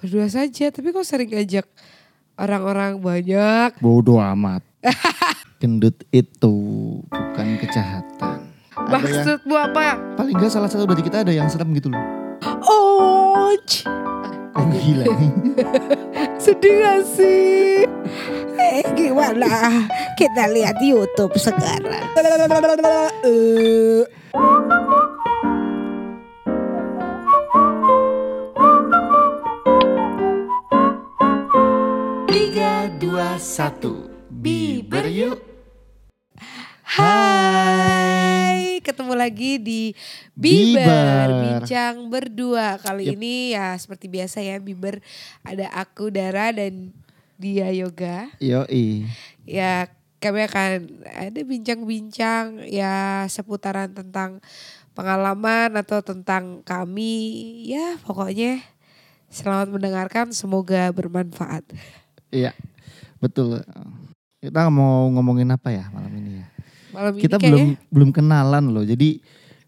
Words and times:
berdua 0.00 0.26
saja. 0.26 0.72
Tapi 0.72 0.90
kok 0.90 1.04
sering 1.04 1.30
ngajak 1.30 1.68
orang-orang 2.40 2.98
banyak. 2.98 3.76
Bodoh 3.78 4.18
amat. 4.18 4.64
Gendut 5.60 6.08
itu 6.08 6.56
bukan 7.12 7.48
kejahatan. 7.60 8.48
Ada 8.72 8.80
yang, 8.80 9.04
Maksudmu 9.04 9.54
apa? 9.60 10.00
paling 10.16 10.40
enggak 10.40 10.56
salah 10.56 10.72
satu 10.72 10.88
dari 10.88 11.04
kita 11.04 11.20
ada 11.20 11.36
yang 11.36 11.52
serem 11.52 11.68
gitu 11.76 11.92
loh. 11.92 12.00
Oh, 12.64 13.52
Oh 14.58 14.66
gila 14.66 15.06
nih. 15.14 15.30
sedih 16.42 16.82
gak 16.82 17.06
sih? 17.14 17.86
Eh 18.58 18.82
gimana? 18.98 19.86
Kita 20.18 20.50
lihat 20.50 20.82
YouTube 20.82 21.38
sekarang. 21.38 22.10
dua, 33.30 33.38
satu. 33.38 34.10
Biber 34.26 35.06
yuk. 35.06 35.38
Hai, 36.82 38.82
ketemu 38.82 39.14
lagi 39.14 39.62
di 39.62 39.94
Biber, 40.34 40.82
Biber. 40.82 41.28
Bincang 41.38 42.10
Berdua. 42.10 42.74
Kali 42.82 43.06
Yep. 43.06 43.14
ini 43.14 43.54
ya 43.54 43.78
seperti 43.78 44.10
biasa 44.10 44.42
ya 44.42 44.58
Biber 44.58 44.98
ada 45.46 45.70
aku 45.78 46.10
Dara 46.10 46.50
dan 46.50 46.90
dia 47.38 47.70
Yoga. 47.70 48.34
Yoi. 48.42 49.06
Ya 49.46 49.86
kami 50.18 50.50
akan 50.50 51.06
ada 51.06 51.40
bincang-bincang 51.46 52.66
ya 52.66 53.30
seputaran 53.30 53.94
tentang 53.94 54.42
pengalaman 54.98 55.78
atau 55.78 56.02
tentang 56.02 56.66
kami. 56.66 57.62
Ya 57.62 57.94
pokoknya 58.02 58.58
selamat 59.30 59.70
mendengarkan 59.70 60.34
semoga 60.34 60.90
bermanfaat. 60.90 61.62
Iya. 62.34 62.50
Betul. 63.20 63.60
Kita 64.40 64.72
mau 64.72 65.06
ngomongin 65.12 65.52
apa 65.52 65.68
ya 65.68 65.92
malam 65.92 66.12
ini 66.16 66.40
ya? 66.40 66.46
Malam 66.90 67.12
Kita 67.20 67.36
ini 67.38 67.44
belum 67.44 67.60
kayaknya 67.60 67.88
belum 67.92 68.10
kenalan 68.10 68.64
loh. 68.72 68.84
Jadi 68.88 69.20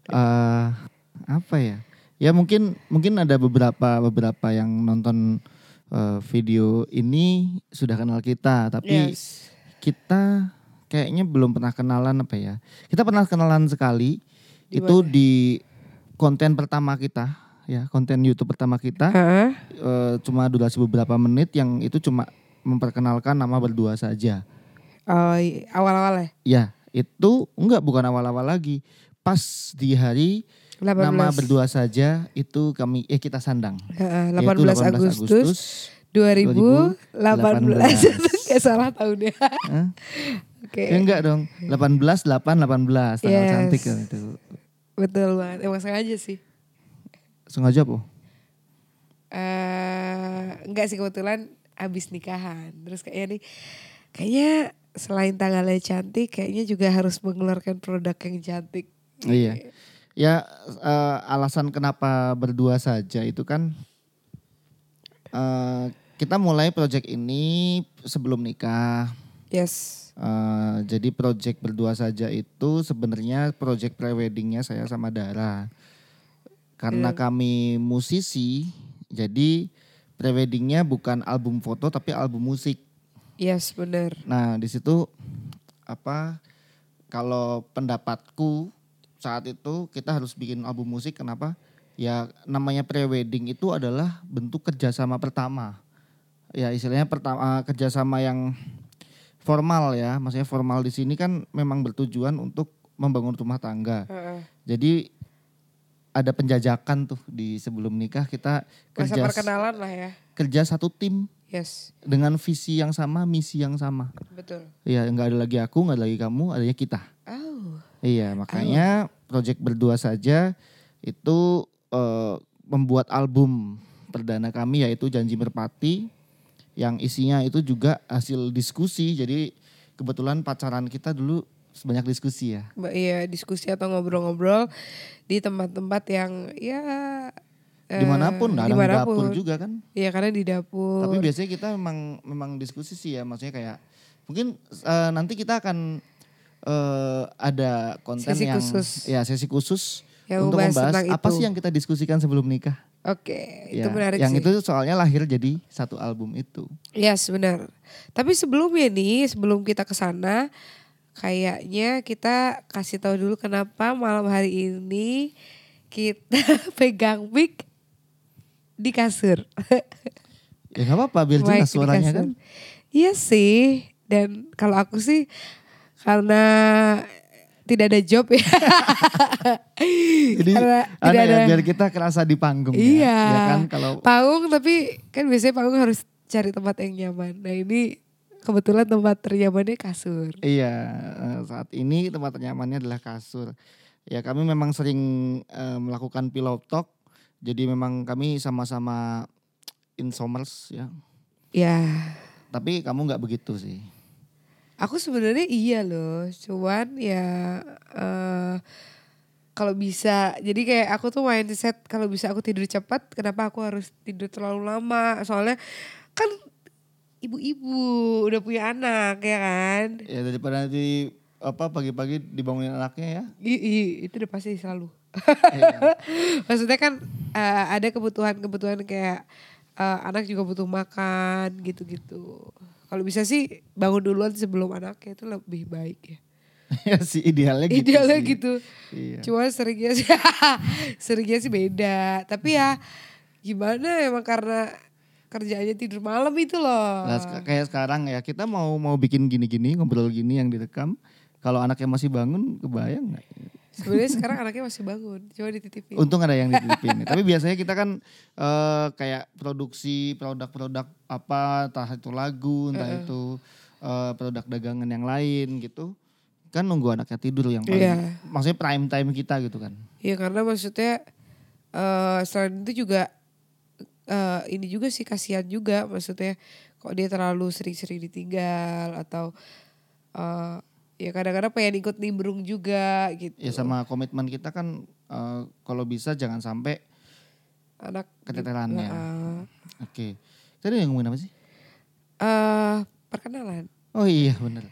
eh 0.09 0.67
apa 1.29 1.55
ya? 1.61 1.77
Ya 2.17 2.31
mungkin 2.33 2.73
mungkin 2.89 3.21
ada 3.21 3.37
beberapa 3.37 4.01
beberapa 4.09 4.47
yang 4.49 4.67
nonton 4.83 5.37
eh, 5.93 6.19
video 6.33 6.89
ini 6.89 7.59
sudah 7.69 7.95
kenal 7.95 8.19
kita, 8.19 8.73
tapi 8.73 9.13
yes. 9.13 9.53
kita 9.77 10.49
kayaknya 10.89 11.25
belum 11.25 11.53
pernah 11.53 11.69
kenalan 11.69 12.25
apa 12.25 12.35
ya? 12.35 12.55
Kita 12.89 13.05
pernah 13.05 13.29
kenalan 13.29 13.69
sekali 13.69 14.21
Di 14.69 14.81
itu 14.81 14.95
mana? 15.05 15.09
di 15.13 15.31
konten 16.17 16.57
pertama 16.57 16.97
kita 16.97 17.33
ya, 17.69 17.87
konten 17.89 18.21
YouTube 18.23 18.53
pertama 18.53 18.77
kita 18.81 19.11
Heeh. 19.11 19.49
eh, 19.77 20.13
cuma 20.23 20.49
durasi 20.49 20.79
beberapa 20.81 21.13
menit 21.19 21.53
yang 21.53 21.81
itu 21.83 21.99
cuma 22.01 22.27
memperkenalkan 22.63 23.35
nama 23.35 23.59
berdua 23.59 23.93
saja. 23.95 24.43
Oh, 25.03 25.35
awal-awal 25.75 26.23
ya? 26.23 26.29
Ya, 26.43 26.63
itu 26.95 27.47
enggak 27.53 27.83
bukan 27.83 28.07
awal-awal 28.07 28.47
lagi. 28.47 28.79
Pas 29.23 29.71
di 29.75 29.95
hari 29.95 30.43
18. 30.83 30.99
nama 30.99 31.31
berdua 31.31 31.63
saja 31.67 32.27
itu 32.35 32.71
kami 32.75 33.07
eh 33.07 33.19
kita 33.19 33.39
sandang. 33.39 33.79
Heeh, 33.95 34.35
Yaitu 34.35 34.63
18, 34.67 34.83
Agustus, 34.83 35.59
2018. 36.11 37.15
2018. 37.15 38.51
Gak 38.51 38.61
salah 38.61 38.91
tahunnya. 38.91 39.33
Hah? 39.39 39.87
Oke. 40.63 40.83
Ya 40.91 40.97
enggak 40.99 41.19
dong. 41.23 41.47
18 41.63 41.99
8 42.23 42.43
18 42.63 43.23
tanggal 43.23 43.43
Yes. 43.43 43.51
cantik 43.51 43.81
kan 43.83 43.97
itu. 44.03 44.17
Betul 44.93 45.29
banget. 45.39 45.59
Emang 45.65 45.81
sengaja 45.81 46.15
sih. 46.15 46.37
Sengaja 47.47 47.83
po. 47.83 48.03
eh 49.33 50.61
enggak 50.69 50.85
sih 50.85 50.97
kebetulan 50.99 51.49
abis 51.75 52.09
nikahan. 52.09 52.71
Terus 52.85 53.01
kayaknya 53.01 53.37
nih 53.37 53.41
kayaknya 54.13 54.51
selain 54.93 55.33
tanggalnya 55.33 55.81
cantik 55.81 56.29
kayaknya 56.29 56.63
juga 56.69 56.87
harus 56.93 57.17
mengeluarkan 57.21 57.81
produk 57.81 58.15
yang 58.25 58.37
cantik. 58.41 58.85
Iya. 59.25 59.73
Ya 60.13 60.45
eh, 60.81 61.17
alasan 61.25 61.73
kenapa 61.73 62.37
berdua 62.37 62.77
saja 62.77 63.25
itu 63.25 63.41
kan 63.41 63.73
eh, 65.33 65.85
kita 66.21 66.37
mulai 66.37 66.69
project 66.69 67.09
ini 67.09 67.81
sebelum 68.05 68.45
nikah. 68.45 69.09
Yes. 69.49 70.03
Eh, 70.13 70.77
jadi 70.85 71.09
project 71.09 71.57
berdua 71.57 71.97
saja 71.97 72.29
itu 72.29 72.85
sebenarnya 72.85 73.49
project 73.57 73.97
preweddingnya 73.97 74.61
saya 74.61 74.85
sama 74.85 75.09
Dara. 75.09 75.73
Karena 76.77 77.09
Iya. 77.09 77.17
kami 77.17 77.81
musisi, 77.81 78.69
jadi 79.09 79.71
preweddingnya 80.23 80.87
bukan 80.87 81.19
album 81.27 81.59
foto 81.59 81.91
tapi 81.91 82.15
album 82.15 82.55
musik. 82.55 82.79
Yes, 83.35 83.75
bener. 83.75 84.15
Nah 84.23 84.55
di 84.55 84.71
situ 84.71 85.03
apa? 85.83 86.39
Kalau 87.11 87.67
pendapatku 87.75 88.71
saat 89.19 89.43
itu 89.51 89.91
kita 89.91 90.15
harus 90.15 90.31
bikin 90.31 90.63
album 90.63 90.95
musik. 90.95 91.19
Kenapa? 91.19 91.59
Ya 91.99 92.31
namanya 92.47 92.87
prewedding 92.87 93.51
itu 93.51 93.75
adalah 93.75 94.23
bentuk 94.23 94.63
kerjasama 94.63 95.19
pertama. 95.19 95.83
Ya 96.55 96.71
istilahnya 96.71 97.03
pertama 97.03 97.59
kerjasama 97.67 98.23
yang 98.23 98.55
formal 99.43 99.91
ya. 99.91 100.23
Maksudnya 100.23 100.47
formal 100.47 100.87
di 100.87 100.95
sini 100.95 101.19
kan 101.19 101.43
memang 101.51 101.83
bertujuan 101.83 102.39
untuk 102.39 102.71
membangun 102.95 103.35
rumah 103.35 103.59
tangga. 103.59 104.07
Heeh. 104.07 104.39
Jadi 104.63 104.91
ada 106.13 106.31
penjajakan 106.31 107.09
tuh 107.09 107.19
di 107.25 107.57
sebelum 107.57 107.91
nikah 107.97 108.29
kita 108.29 108.63
Masa 108.63 108.93
kerja 108.93 109.21
perkenalan 109.25 109.75
lah 109.81 109.91
ya. 109.91 110.09
kerja 110.37 110.61
satu 110.63 110.87
tim 110.87 111.25
Yes, 111.53 111.93
dengan 112.01 112.33
visi 112.41 112.81
yang 112.81 112.89
sama, 112.89 113.29
misi 113.29 113.61
yang 113.61 113.77
sama. 113.77 114.09
betul. 114.33 114.65
Iya, 114.81 115.05
nggak 115.05 115.27
ada 115.29 115.37
lagi 115.37 115.61
aku, 115.61 115.85
nggak 115.85 115.97
ada 116.01 116.05
lagi 116.09 116.17
kamu, 116.17 116.45
adanya 116.49 116.73
kita. 116.73 116.97
Oh. 117.29 117.77
Iya, 118.01 118.33
makanya 118.33 119.05
project 119.29 119.61
berdua 119.61 119.93
saja 120.01 120.57
itu 121.05 121.37
eh, 121.93 122.35
membuat 122.65 123.05
album 123.13 123.77
perdana 124.09 124.49
kami 124.49 124.81
yaitu 124.81 125.13
Janji 125.13 125.37
Merpati 125.37 126.09
yang 126.73 126.97
isinya 126.97 127.45
itu 127.45 127.61
juga 127.61 128.01
hasil 128.09 128.49
diskusi. 128.49 129.13
Jadi 129.13 129.53
kebetulan 129.93 130.41
pacaran 130.41 130.89
kita 130.89 131.13
dulu 131.13 131.45
sebanyak 131.73 132.05
diskusi 132.05 132.53
ya. 132.53 132.63
Mbak 132.73 132.93
iya 132.93 133.17
diskusi 133.25 133.67
atau 133.67 133.89
ngobrol-ngobrol 133.89 134.69
di 135.23 135.37
tempat-tempat 135.37 136.03
yang 136.07 136.31
ya 136.55 136.81
eh, 137.85 137.99
Di 137.99 138.05
mana 138.05 138.31
pun, 138.31 138.53
dalam 138.53 138.69
di 138.69 138.73
mana 138.73 139.03
pun. 139.03 139.17
dapur 139.19 139.27
juga 139.29 139.57
kan. 139.57 139.81
Iya 139.91 140.09
karena 140.09 140.29
di 140.29 140.43
dapur. 140.43 141.03
Tapi 141.03 141.17
biasanya 141.19 141.49
kita 141.49 141.67
memang 141.73 141.97
memang 142.21 142.49
diskusi 142.55 142.93
sih 142.93 143.13
ya, 143.13 143.23
maksudnya 143.23 143.51
kayak 143.51 143.77
mungkin 144.23 144.55
eh, 144.63 145.09
nanti 145.09 145.33
kita 145.33 145.59
akan 145.59 145.99
eh, 146.63 147.23
ada 147.35 147.71
konten 147.99 148.23
Sesi 148.23 148.45
yang 148.45 148.57
khusus. 148.57 148.87
ya 149.05 149.21
sesi 149.21 149.45
khusus 149.45 149.83
Yang 150.25 150.41
untuk 150.45 150.55
membahas 150.55 150.71
membahas 150.71 150.87
tentang 150.89 151.07
apa 151.11 151.27
itu. 151.27 151.35
sih 151.35 151.43
yang 151.43 151.53
kita 151.53 151.69
diskusikan 151.69 152.17
sebelum 152.17 152.45
nikah. 152.45 152.77
Oke, 153.03 153.67
itu 153.67 153.83
Ya, 153.83 153.91
menarik 153.91 154.15
yang 154.15 154.31
sih. 154.31 154.39
itu 154.39 154.63
soalnya 154.63 154.95
lahir 154.95 155.27
jadi 155.27 155.59
satu 155.67 155.99
album 155.99 156.31
itu. 156.33 156.63
Yes, 156.93 157.27
benar. 157.27 157.67
Tapi 158.15 158.31
sebelumnya 158.31 158.87
nih, 158.87 159.27
sebelum 159.27 159.59
kita 159.59 159.83
ke 159.83 159.91
sana, 159.91 160.47
kayaknya 161.13 162.01
kita 162.01 162.65
kasih 162.67 162.97
tahu 162.97 163.15
dulu 163.17 163.35
kenapa 163.37 163.93
malam 163.93 164.25
hari 164.25 164.73
ini 164.73 165.33
kita 165.87 166.41
pegang 166.79 167.29
mic 167.29 167.65
di 168.73 168.89
kasur. 168.89 169.45
Ya 170.73 170.89
nggak 170.89 170.97
apa-apa 170.97 171.19
biar 171.29 171.41
jelas 171.45 171.69
suaranya 171.69 172.11
kan. 172.11 172.27
Iya 172.89 173.13
sih. 173.13 173.85
Dan 174.09 174.49
kalau 174.57 174.77
aku 174.77 174.97
sih 174.97 175.29
karena 176.01 176.43
tidak 177.63 177.93
ada 177.93 178.01
job 178.03 178.27
ya. 178.27 178.43
Jadi 180.41 180.51
Karena 180.51 180.79
aneh 180.99 181.13
tidak 181.13 181.23
ya, 181.23 181.23
ada 181.23 181.47
biar 181.47 181.61
kita 181.63 181.85
kerasa 181.93 182.21
di 182.27 182.35
panggung 182.35 182.75
Iya. 182.75 183.07
ya. 183.07 183.17
Ya 183.29 183.39
kan 183.55 183.61
kalau 183.71 184.01
panggung 184.03 184.51
tapi 184.51 184.99
kan 185.13 185.29
biasanya 185.29 185.53
panggung 185.55 185.79
harus 185.79 186.03
cari 186.27 186.49
tempat 186.51 186.75
yang 186.83 186.93
nyaman. 187.13 187.39
Nah 187.39 187.53
ini 187.53 188.01
kebetulan 188.43 188.85
tempat 188.85 189.17
ternyamannya 189.23 189.79
kasur. 189.79 190.35
Iya, 190.43 190.73
eh, 191.17 191.39
saat 191.47 191.71
ini 191.71 192.11
tempat 192.11 192.35
nyamannya 192.37 192.83
adalah 192.83 192.99
kasur. 192.99 193.55
Ya 194.03 194.19
kami 194.19 194.43
memang 194.43 194.75
sering 194.75 194.99
eh, 195.47 195.79
melakukan 195.79 196.29
pillow 196.29 196.59
talk. 196.67 196.91
Jadi 197.43 197.67
memang 197.67 198.03
kami 198.07 198.39
sama-sama 198.39 199.27
insomers 199.95 200.71
ya. 200.71 200.87
Ya, 201.53 201.79
Tapi 202.49 202.81
kamu 202.81 203.05
nggak 203.07 203.21
begitu 203.21 203.55
sih. 203.57 203.79
aku 204.75 204.99
sebenarnya 204.99 205.47
iya 205.47 205.79
loh. 205.85 206.27
Cuman 206.33 206.97
ya 206.99 207.61
eh 207.93 208.55
kalau 209.53 209.77
bisa, 209.77 210.33
jadi 210.41 210.61
kayak 210.65 210.87
aku 210.97 211.13
tuh 211.13 211.21
mindset 211.21 211.77
kalau 211.85 212.09
bisa 212.09 212.33
aku 212.33 212.41
tidur 212.41 212.65
cepat, 212.65 213.05
kenapa 213.13 213.53
aku 213.53 213.61
harus 213.61 213.93
tidur 214.01 214.25
terlalu 214.25 214.65
lama? 214.65 215.21
Soalnya 215.21 215.61
kan 216.17 216.25
ibu-ibu 217.23 217.75
udah 218.25 218.39
punya 218.39 218.61
anak 218.69 219.17
ya 219.19 219.37
kan? 219.39 219.87
Ya 220.03 220.19
daripada 220.21 220.65
nanti 220.65 221.09
apa 221.39 221.67
pagi-pagi 221.67 222.19
dibangunin 222.21 222.71
anaknya 222.71 223.07
ya. 223.09 223.23
I, 223.39 223.53
i- 223.55 223.95
itu 224.03 224.15
udah 224.15 224.29
pasti 224.29 224.55
selalu. 224.55 224.87
Iya. 225.49 225.95
Maksudnya 226.47 226.75
kan 226.75 226.99
eh, 227.31 227.65
ada 227.71 227.87
kebutuhan-kebutuhan 227.87 228.83
kayak 228.83 229.23
eh, 229.73 229.99
anak 230.03 230.23
juga 230.23 230.43
butuh 230.43 230.65
makan 230.65 231.59
gitu-gitu. 231.61 232.51
Kalau 232.87 233.01
bisa 233.01 233.23
sih 233.23 233.47
bangun 233.73 234.03
duluan 234.03 234.31
sebelum 234.31 234.69
anaknya 234.69 235.11
itu 235.13 235.25
lebih 235.25 235.63
baik 235.65 235.99
ya. 236.05 236.19
ya 236.85 236.97
sih 236.99 237.21
idealnya 237.21 237.67
gitu. 237.67 237.79
Idealnya 237.81 238.17
sih. 238.17 238.27
gitu. 238.29 238.51
Iya. 238.91 239.19
Cuma 239.21 239.45
seringnya 239.47 239.91
sih 239.93 240.07
seringnya 241.03 241.37
sih 241.39 241.49
beda. 241.49 242.23
Tapi 242.25 242.53
ya 242.53 242.77
gimana 243.41 243.99
emang 244.01 244.23
karena 244.23 244.71
kerjaannya 245.33 245.73
tidur 245.73 245.97
malam 245.99 246.29
itu 246.37 246.53
loh. 246.55 247.09
Nah, 247.09 247.17
kayak 247.41 247.73
sekarang 247.73 248.05
ya 248.05 248.21
kita 248.21 248.45
mau 248.45 248.77
mau 248.77 248.93
bikin 248.93 249.25
gini-gini 249.25 249.73
ngobrol 249.73 250.13
gini 250.13 250.37
yang 250.37 250.53
direkam. 250.53 250.93
Kalau 251.41 251.59
anaknya 251.59 251.89
masih 251.89 252.07
bangun, 252.07 252.55
kebayang 252.61 253.03
nggak? 253.11 253.25
Sebenarnya 253.73 254.11
sekarang 254.13 254.37
anaknya 254.45 254.63
masih 254.69 254.85
bangun, 254.85 255.21
coba 255.33 255.49
dititipin. 255.49 255.97
Untung 255.97 256.21
ada 256.21 256.37
yang 256.37 256.53
dititipin. 256.53 257.03
Tapi 257.09 257.21
biasanya 257.25 257.57
kita 257.57 257.73
kan 257.73 257.89
eh, 258.37 258.87
kayak 258.93 259.33
produksi 259.35 260.13
produk-produk 260.15 260.85
apa, 261.09 261.67
entah 261.67 261.89
itu 261.89 262.09
lagu, 262.13 262.69
entah 262.69 262.85
itu 263.01 263.41
eh, 263.81 264.11
produk 264.13 264.45
dagangan 264.45 264.85
yang 264.87 265.03
lain 265.03 265.57
gitu. 265.59 265.97
Kan 266.53 266.69
nunggu 266.69 266.93
anaknya 266.93 267.17
tidur 267.17 267.49
yang 267.49 267.65
paling, 267.65 267.81
Iya. 267.81 267.95
maksudnya 268.29 268.57
prime 268.61 268.85
time 268.85 269.09
kita 269.09 269.41
gitu 269.41 269.57
kan. 269.57 269.73
Iya 269.99 270.15
karena 270.21 270.45
maksudnya 270.45 271.01
eh 271.73 272.21
selain 272.29 272.61
itu 272.61 272.85
juga 272.85 273.09
eh 274.03 274.41
ini 274.51 274.67
juga 274.67 274.91
sih 274.91 275.07
kasihan 275.07 275.45
juga 275.47 275.87
maksudnya 275.87 276.35
kok 276.79 276.91
dia 276.91 277.07
terlalu 277.07 277.47
sering-sering 277.49 278.03
ditinggal 278.03 278.99
atau 278.99 279.31
eh 280.13 280.57
ya 280.99 281.11
kadang-kadang 281.11 281.51
pengen 281.51 281.79
ikut 281.83 281.97
nimbrung 281.99 282.43
juga 282.45 283.11
gitu. 283.15 283.35
Ya 283.39 283.51
sama 283.51 283.83
komitmen 283.87 284.27
kita 284.27 284.51
kan 284.51 284.83
eh, 284.87 285.41
kalau 285.63 285.83
bisa 285.87 286.15
jangan 286.15 286.39
sampai 286.43 286.79
anak 287.79 288.07
keteterannya. 288.23 288.87
Heeh. 288.87 289.39
Oke. 289.83 290.07
Tadi 290.63 290.79
yang 290.79 290.91
ngomongin 290.95 291.11
apa 291.11 291.19
sih? 291.19 291.31
eh 292.23 292.77
perkenalan. 293.11 293.67
Oh 293.91 294.07
iya 294.07 294.37
bener. 294.39 294.63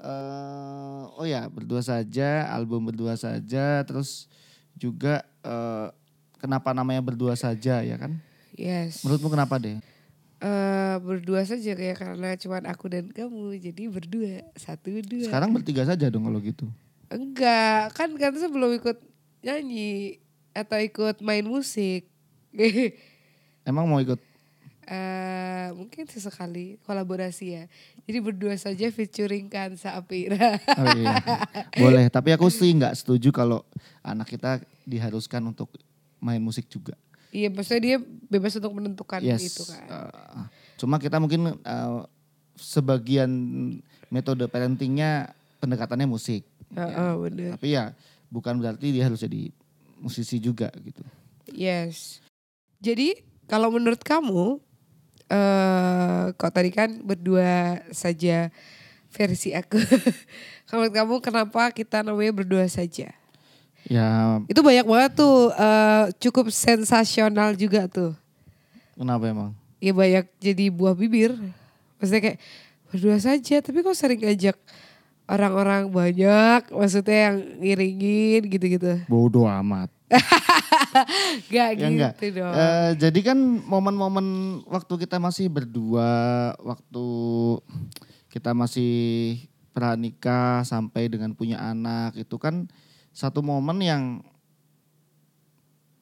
Eh, 0.00 1.02
oh 1.20 1.26
ya 1.28 1.44
berdua 1.46 1.84
saja, 1.84 2.48
album 2.50 2.88
berdua 2.88 3.14
saja, 3.20 3.84
terus 3.84 4.26
juga 4.74 5.22
eh, 5.44 5.88
kenapa 6.40 6.72
namanya 6.72 7.04
berdua 7.04 7.36
saja 7.36 7.84
ya 7.84 7.96
kan? 8.00 8.16
Yes. 8.60 9.00
Menurutmu 9.00 9.32
kenapa 9.32 9.56
deh? 9.56 9.80
eh 10.40 10.96
berdua 11.04 11.44
saja 11.44 11.76
kayak 11.76 12.00
karena 12.00 12.32
cuman 12.32 12.64
aku 12.64 12.88
dan 12.88 13.12
kamu 13.12 13.60
jadi 13.60 13.82
berdua 13.92 14.40
satu 14.56 14.88
dua. 15.04 15.28
Sekarang 15.28 15.52
bertiga 15.52 15.84
saja 15.84 16.08
dong 16.08 16.24
kalau 16.24 16.40
gitu. 16.40 16.64
Enggak, 17.12 17.92
kan 17.92 18.08
kan 18.16 18.32
sebelum 18.32 18.72
ikut 18.72 18.96
nyanyi 19.44 20.16
atau 20.56 20.80
ikut 20.80 21.20
main 21.20 21.44
musik. 21.44 22.08
Emang 23.68 23.84
mau 23.84 24.00
ikut? 24.00 24.16
eh 24.90 25.70
mungkin 25.78 26.02
sesekali 26.10 26.74
kolaborasi 26.82 27.46
ya. 27.54 27.64
Jadi 28.10 28.18
berdua 28.18 28.58
saja 28.58 28.90
featuring 28.90 29.46
Kansa 29.46 29.94
Apira. 29.94 30.58
Oh 30.74 30.86
iya. 30.98 31.14
Boleh, 31.86 32.10
tapi 32.10 32.34
aku 32.34 32.50
sih 32.50 32.74
nggak 32.74 32.98
setuju 32.98 33.30
kalau 33.30 33.62
anak 34.02 34.34
kita 34.34 34.58
diharuskan 34.82 35.46
untuk 35.46 35.70
main 36.18 36.42
musik 36.42 36.66
juga. 36.66 36.98
Iya, 37.30 37.48
maksudnya 37.50 37.82
dia 37.82 37.96
bebas 38.30 38.54
untuk 38.58 38.74
menentukan 38.74 39.22
Yes. 39.22 39.42
itu 39.54 39.62
kan. 39.66 39.86
eh, 39.86 40.44
cuma 40.76 40.98
kita 40.98 41.18
mungkin 41.18 41.54
eh, 41.56 42.00
sebagian 42.58 43.30
metode 44.12 44.44
parentingnya 44.50 45.32
pendekatannya 45.58 46.06
musik. 46.06 46.44
Heeh, 46.74 47.12
bener. 47.18 47.50
Tapi 47.56 47.68
ya 47.74 47.94
bukan 48.30 48.58
berarti 48.60 48.94
dia 48.94 49.06
harus 49.06 49.22
jadi 49.22 49.50
musisi 49.98 50.38
juga 50.38 50.70
gitu. 50.82 51.02
Yes. 51.50 52.22
Jadi 52.80 53.20
kalau 53.50 53.74
menurut 53.74 54.00
kamu, 54.00 54.62
eh 55.28 56.24
kok 56.34 56.52
tadi 56.54 56.70
kan 56.70 57.02
berdua 57.02 57.82
saja 57.90 58.48
versi 59.10 59.52
aku. 59.52 59.78
kalau 60.70 60.86
menurut 60.86 60.96
kamu 60.96 61.14
kenapa 61.20 61.62
kita 61.74 62.02
namanya 62.06 62.32
berdua 62.34 62.66
saja? 62.70 63.12
Ya 63.86 64.38
Itu 64.44 64.60
banyak 64.60 64.84
banget 64.84 65.12
tuh, 65.16 65.50
eh, 65.50 66.04
cukup 66.20 66.50
sensasional 66.50 67.54
juga 67.54 67.86
tuh. 67.86 68.12
kenapa 68.92 69.24
emang? 69.26 69.50
Ya 69.78 69.92
banyak 69.92 70.28
jadi 70.36 70.68
buah 70.68 70.92
bibir. 70.92 71.32
Maksudnya 71.96 72.20
kayak 72.22 72.38
berdua 72.86 73.16
saja, 73.16 73.56
tapi 73.60 73.80
kok 73.80 73.94
sering 73.94 74.20
ngajak 74.20 74.56
orang-orang 75.24 75.88
banyak, 75.88 76.68
maksudnya 76.68 77.30
yang 77.30 77.36
ngiringin 77.56 78.42
gitu-gitu. 78.46 79.00
Bodoh 79.06 79.46
amat. 79.46 79.88
Gak 81.48 81.68
Ya 81.70 81.76
gitu 81.78 81.86
enggak. 81.86 82.12
dong. 82.34 82.52
Eh, 82.52 82.90
jadi 82.98 83.20
kan 83.22 83.38
momen-momen 83.62 84.26
waktu 84.66 84.94
kita 84.98 85.16
masih 85.16 85.46
berdua, 85.46 86.10
waktu 86.58 87.06
kita 88.28 88.52
masih 88.52 88.92
pranikah 89.70 90.60
sampai 90.62 91.06
dengan 91.06 91.30
punya 91.30 91.62
anak 91.62 92.18
itu 92.18 92.36
kan 92.36 92.66
satu 93.10 93.42
momen 93.42 93.78
yang 93.82 94.02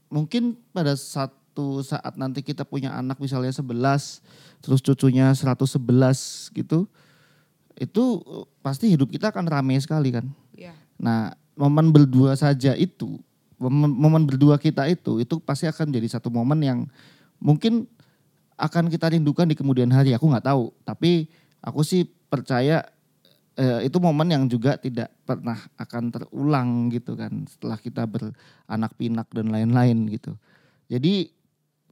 mungkin 0.09 0.57
pada 0.73 0.97
satu 0.97 1.85
saat 1.85 2.17
nanti 2.17 2.41
kita 2.41 2.65
punya 2.65 2.95
anak 2.97 3.21
misalnya 3.21 3.53
11 3.53 3.65
terus 4.65 4.81
cucunya 4.81 5.33
111 5.33 6.55
gitu 6.55 6.89
itu 7.79 8.05
eh, 8.27 8.45
pasti 8.61 8.91
hidup 8.91 9.09
kita 9.09 9.31
akan 9.31 9.47
ramai 9.47 9.79
sekali 9.79 10.11
kan. 10.11 10.27
Ya. 10.59 10.75
Nah, 10.99 11.33
momen 11.55 11.95
berdua 11.95 12.35
saja 12.35 12.75
itu, 12.75 13.23
momen, 13.57 13.95
momen 13.95 14.23
berdua 14.27 14.59
kita 14.59 14.91
itu, 14.91 15.23
itu 15.23 15.39
pasti 15.39 15.71
akan 15.71 15.95
jadi 15.95 16.19
satu 16.19 16.29
momen 16.29 16.59
yang 16.61 16.79
mungkin 17.39 17.87
akan 18.59 18.91
kita 18.91 19.15
rindukan 19.15 19.47
di 19.47 19.55
kemudian 19.55 19.89
hari. 19.95 20.11
Aku 20.19 20.27
nggak 20.27 20.51
tahu, 20.51 20.75
tapi 20.83 21.31
aku 21.63 21.87
sih 21.87 22.03
percaya 22.29 22.83
eh, 23.59 23.91
itu 23.91 23.99
momen 23.99 24.31
yang 24.31 24.45
juga 24.47 24.79
tidak 24.79 25.11
pernah 25.27 25.59
akan 25.75 26.15
terulang 26.15 26.71
gitu 26.95 27.19
kan 27.19 27.45
setelah 27.51 27.77
kita 27.77 28.07
beranak 28.07 28.93
pinak 28.95 29.27
dan 29.35 29.51
lain-lain 29.51 30.07
gitu. 30.15 30.39
Jadi 30.87 31.29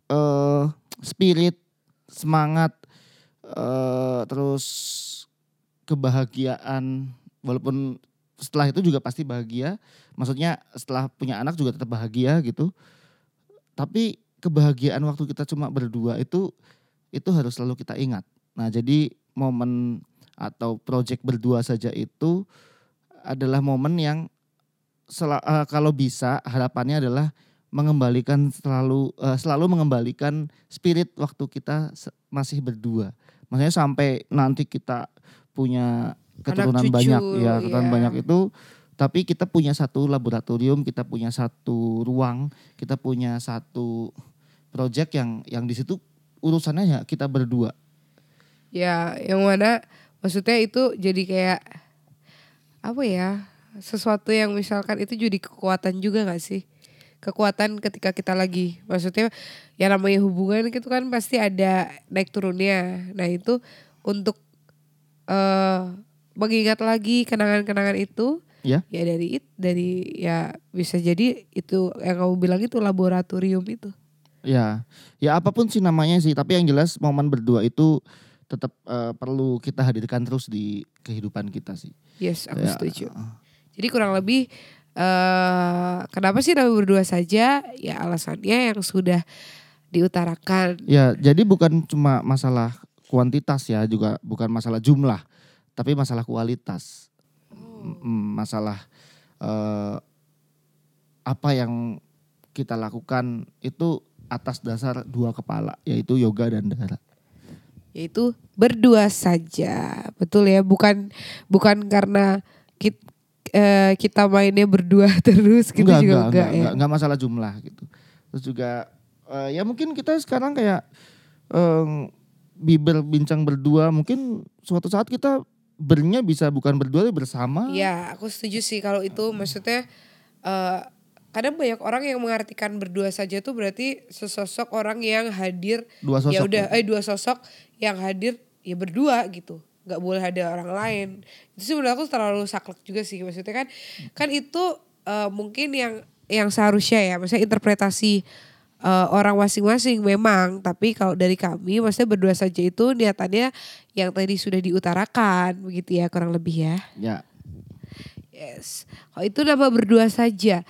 eh, 0.07 0.65
spirit, 1.03 1.59
semangat, 2.07 2.73
eh, 3.43 4.23
terus 4.31 4.65
kebahagiaan 5.87 7.11
walaupun 7.43 7.99
setelah 8.39 8.71
itu 8.71 8.81
juga 8.87 9.03
pasti 9.03 9.27
bahagia. 9.27 9.77
Maksudnya 10.15 10.63
setelah 10.73 11.11
punya 11.11 11.43
anak 11.43 11.59
juga 11.59 11.75
tetap 11.75 11.91
bahagia 11.91 12.39
gitu. 12.47 12.71
Tapi 13.77 14.17
kebahagiaan 14.41 15.03
waktu 15.05 15.29
kita 15.29 15.45
cuma 15.49 15.69
berdua 15.69 16.17
itu 16.21 16.53
itu 17.11 17.29
harus 17.33 17.57
selalu 17.57 17.81
kita 17.81 17.97
ingat. 17.97 18.25
Nah, 18.57 18.73
jadi 18.73 19.13
momen 19.37 20.01
atau 20.37 20.77
project 20.77 21.25
berdua 21.25 21.65
saja 21.65 21.89
itu 21.91 22.45
adalah 23.25 23.65
momen 23.65 23.97
yang 23.97 24.19
eh, 25.09 25.65
kalau 25.67 25.91
bisa 25.91 26.45
harapannya 26.45 27.03
adalah 27.03 27.33
mengembalikan 27.75 28.53
selalu 28.53 29.11
eh, 29.19 29.37
selalu 29.41 29.65
mengembalikan 29.73 30.47
spirit 30.71 31.11
waktu 31.17 31.45
kita 31.49 31.91
masih 32.31 32.63
berdua. 32.63 33.11
Maksudnya 33.49 33.75
sampai 33.75 34.29
nanti 34.31 34.69
kita 34.69 35.09
punya 35.57 36.15
keturunan 36.45 36.85
cucu, 36.85 36.93
banyak 36.93 37.23
ya, 37.41 37.59
keturunan 37.65 37.89
iya. 37.89 37.93
banyak 37.93 38.15
itu 38.23 38.39
tapi 38.97 39.29
kita 39.29 39.45
punya 39.45 39.77
satu 39.77 40.09
laboratorium, 40.09 40.81
kita 40.81 41.05
punya 41.05 41.29
satu 41.29 42.01
ruang, 42.01 42.49
kita 42.81 42.97
punya 42.97 43.37
satu 43.37 44.09
project 44.73 45.13
yang 45.13 45.45
yang 45.45 45.69
di 45.69 45.77
situ 45.77 46.01
urusannya 46.41 46.85
ya 46.89 46.99
kita 47.05 47.29
berdua. 47.29 47.77
Ya, 48.73 49.17
yang 49.21 49.45
mana 49.45 49.85
maksudnya 50.27 50.59
itu 50.59 50.99
jadi 50.99 51.23
kayak 51.23 51.61
apa 52.83 53.03
ya? 53.07 53.47
Sesuatu 53.79 54.35
yang 54.35 54.51
misalkan 54.59 54.99
itu 54.99 55.15
jadi 55.15 55.39
kekuatan 55.39 56.03
juga 56.03 56.27
gak 56.27 56.43
sih? 56.43 56.67
Kekuatan 57.23 57.79
ketika 57.79 58.11
kita 58.11 58.35
lagi 58.35 58.83
maksudnya 58.91 59.31
ya 59.79 59.87
namanya 59.87 60.19
hubungan 60.19 60.67
itu 60.67 60.83
kan 60.91 61.07
pasti 61.15 61.39
ada 61.39 61.95
naik 62.11 62.35
turunnya. 62.35 63.07
Nah, 63.15 63.31
itu 63.31 63.63
untuk 64.03 64.35
eh 65.31 65.83
mengingat 66.35 66.83
lagi 66.83 67.23
kenangan-kenangan 67.23 67.95
itu 67.97 68.43
Ya. 68.67 68.83
ya 68.91 69.07
dari 69.07 69.39
it- 69.39 69.55
dari 69.55 70.03
ya 70.19 70.51
bisa 70.75 70.99
jadi 70.99 71.47
itu 71.55 71.95
yang 72.03 72.19
kamu 72.19 72.35
bilang 72.35 72.59
itu 72.59 72.83
laboratorium 72.83 73.63
itu. 73.63 73.95
Ya, 74.43 74.83
ya 75.23 75.39
apa 75.39 75.55
pun 75.55 75.71
sih 75.71 75.79
namanya 75.79 76.19
sih, 76.19 76.35
tapi 76.35 76.59
yang 76.59 76.67
jelas 76.67 76.99
momen 76.99 77.31
berdua 77.31 77.63
itu 77.63 78.03
tetap 78.47 78.73
eh, 78.87 79.13
perlu 79.15 79.59
kita 79.59 79.83
hadirkan 79.83 80.23
terus 80.23 80.47
di 80.47 80.87
kehidupan 81.03 81.51
kita 81.51 81.75
sih. 81.75 81.95
Yes, 82.23 82.47
aku 82.47 82.63
Ya, 82.63 82.73
setuju. 82.75 83.07
Jadi 83.77 83.87
kurang 83.93 84.17
lebih 84.17 84.49
eh 84.97 85.99
kenapa 86.09 86.41
sih 86.41 86.57
nama 86.57 86.73
berdua 86.73 87.05
saja? 87.05 87.61
Ya 87.77 87.95
alasannya 88.01 88.73
yang 88.73 88.81
sudah 88.81 89.21
diutarakan. 89.93 90.83
Ya, 90.89 91.15
jadi 91.15 91.45
bukan 91.45 91.85
cuma 91.87 92.25
masalah 92.25 92.75
kuantitas 93.07 93.67
ya, 93.71 93.87
juga 93.87 94.19
bukan 94.25 94.51
masalah 94.51 94.83
jumlah, 94.83 95.21
tapi 95.77 95.95
masalah 95.95 96.27
kualitas. 96.27 97.13
Mm, 97.53 98.41
Masalah 98.41 98.79
eh, 99.43 99.97
apa 101.27 101.51
yang 101.53 101.99
kita 102.55 102.79
lakukan 102.79 103.45
itu 103.61 104.01
atas 104.27 104.59
dasar 104.65 105.07
dua 105.07 105.31
kepala 105.31 105.79
yaitu 105.87 106.19
yoga 106.19 106.51
dan 106.51 106.67
dara. 106.73 106.99
Yaitu 107.97 108.37
berdua 108.53 109.09
saja. 109.09 110.05
Betul 110.21 110.53
ya, 110.53 110.61
bukan 110.61 111.09
bukan 111.49 111.89
karena 111.89 112.45
kita, 112.77 113.97
kita 113.97 114.29
mainnya 114.29 114.69
berdua 114.69 115.09
terus 115.27 115.73
gitu 115.73 115.89
enggak, 115.89 116.01
juga 116.05 116.13
enggak, 116.13 116.29
enggak, 116.29 116.29
enggak, 116.29 116.49
ya. 116.53 116.61
enggak, 116.61 116.73
enggak 116.77 116.91
masalah 116.93 117.17
jumlah 117.17 117.55
gitu. 117.65 117.85
Terus 118.29 118.43
juga 118.45 118.71
eh, 119.33 119.49
ya 119.57 119.63
mungkin 119.65 119.97
kita 119.97 120.13
sekarang 120.21 120.53
kayak 120.53 120.85
eh, 121.57 121.87
biber 122.57 123.01
bincang 123.01 123.49
berdua 123.49 123.89
mungkin 123.89 124.45
suatu 124.61 124.93
saat 124.93 125.09
kita 125.09 125.41
bernya 125.77 126.25
bisa 126.25 126.49
bukan 126.49 126.77
berdua 126.77 127.09
tapi 127.09 127.17
bersama. 127.17 127.69
Iya, 127.73 128.17
aku 128.17 128.29
setuju 128.29 128.65
sih 128.65 128.81
kalau 128.81 129.05
itu 129.05 129.25
maksudnya 129.33 129.85
eh 130.45 130.81
kadang 131.37 131.53
banyak 131.61 131.77
orang 131.85 132.01
yang 132.09 132.17
mengartikan 132.17 132.81
berdua 132.81 133.13
saja 133.13 133.45
tuh 133.45 133.53
berarti 133.53 134.09
sesosok 134.09 134.73
orang 134.73 135.05
yang 135.05 135.29
hadir 135.29 135.85
Dua 136.01 136.17
sosok 136.25 136.33
ya 136.33 136.41
udah 136.41 136.65
eh 136.73 136.81
dua 136.81 137.05
sosok 137.05 137.45
yang 137.77 138.01
hadir 138.01 138.41
ya 138.65 138.73
berdua 138.73 139.21
gitu. 139.29 139.61
Nggak 139.85 140.01
boleh 140.01 140.23
ada 140.25 140.43
orang 140.49 140.71
lain. 140.73 141.09
Itu 141.53 141.63
sih 141.69 141.75
menurut 141.77 141.93
aku 141.93 142.09
terlalu 142.09 142.49
saklek 142.49 142.81
juga 142.89 143.05
sih 143.05 143.21
maksudnya 143.21 143.53
kan 143.53 143.67
kan 144.17 144.29
itu 144.33 144.81
eh, 145.05 145.29
mungkin 145.29 145.77
yang 145.77 145.93
yang 146.25 146.49
seharusnya 146.49 147.05
ya 147.05 147.15
maksudnya 147.21 147.45
interpretasi 147.45 148.25
eh, 148.81 149.07
orang 149.13 149.37
masing-masing 149.37 150.01
memang 150.01 150.65
tapi 150.65 150.97
kalau 150.97 151.13
dari 151.13 151.37
kami 151.37 151.85
maksudnya 151.85 152.09
berdua 152.17 152.33
saja 152.33 152.65
itu 152.65 152.97
niatannya 152.97 153.53
yang 153.93 154.09
tadi 154.09 154.41
sudah 154.41 154.65
diutarakan 154.65 155.69
begitu 155.69 156.01
ya 156.01 156.09
kurang 156.09 156.33
lebih 156.33 156.65
ya. 156.65 156.77
Ya, 156.97 157.17
Yes. 158.37 158.85
Kalau 159.17 159.25
itu 159.25 159.41
nama 159.49 159.67
berdua 159.73 160.13
saja. 160.13 160.61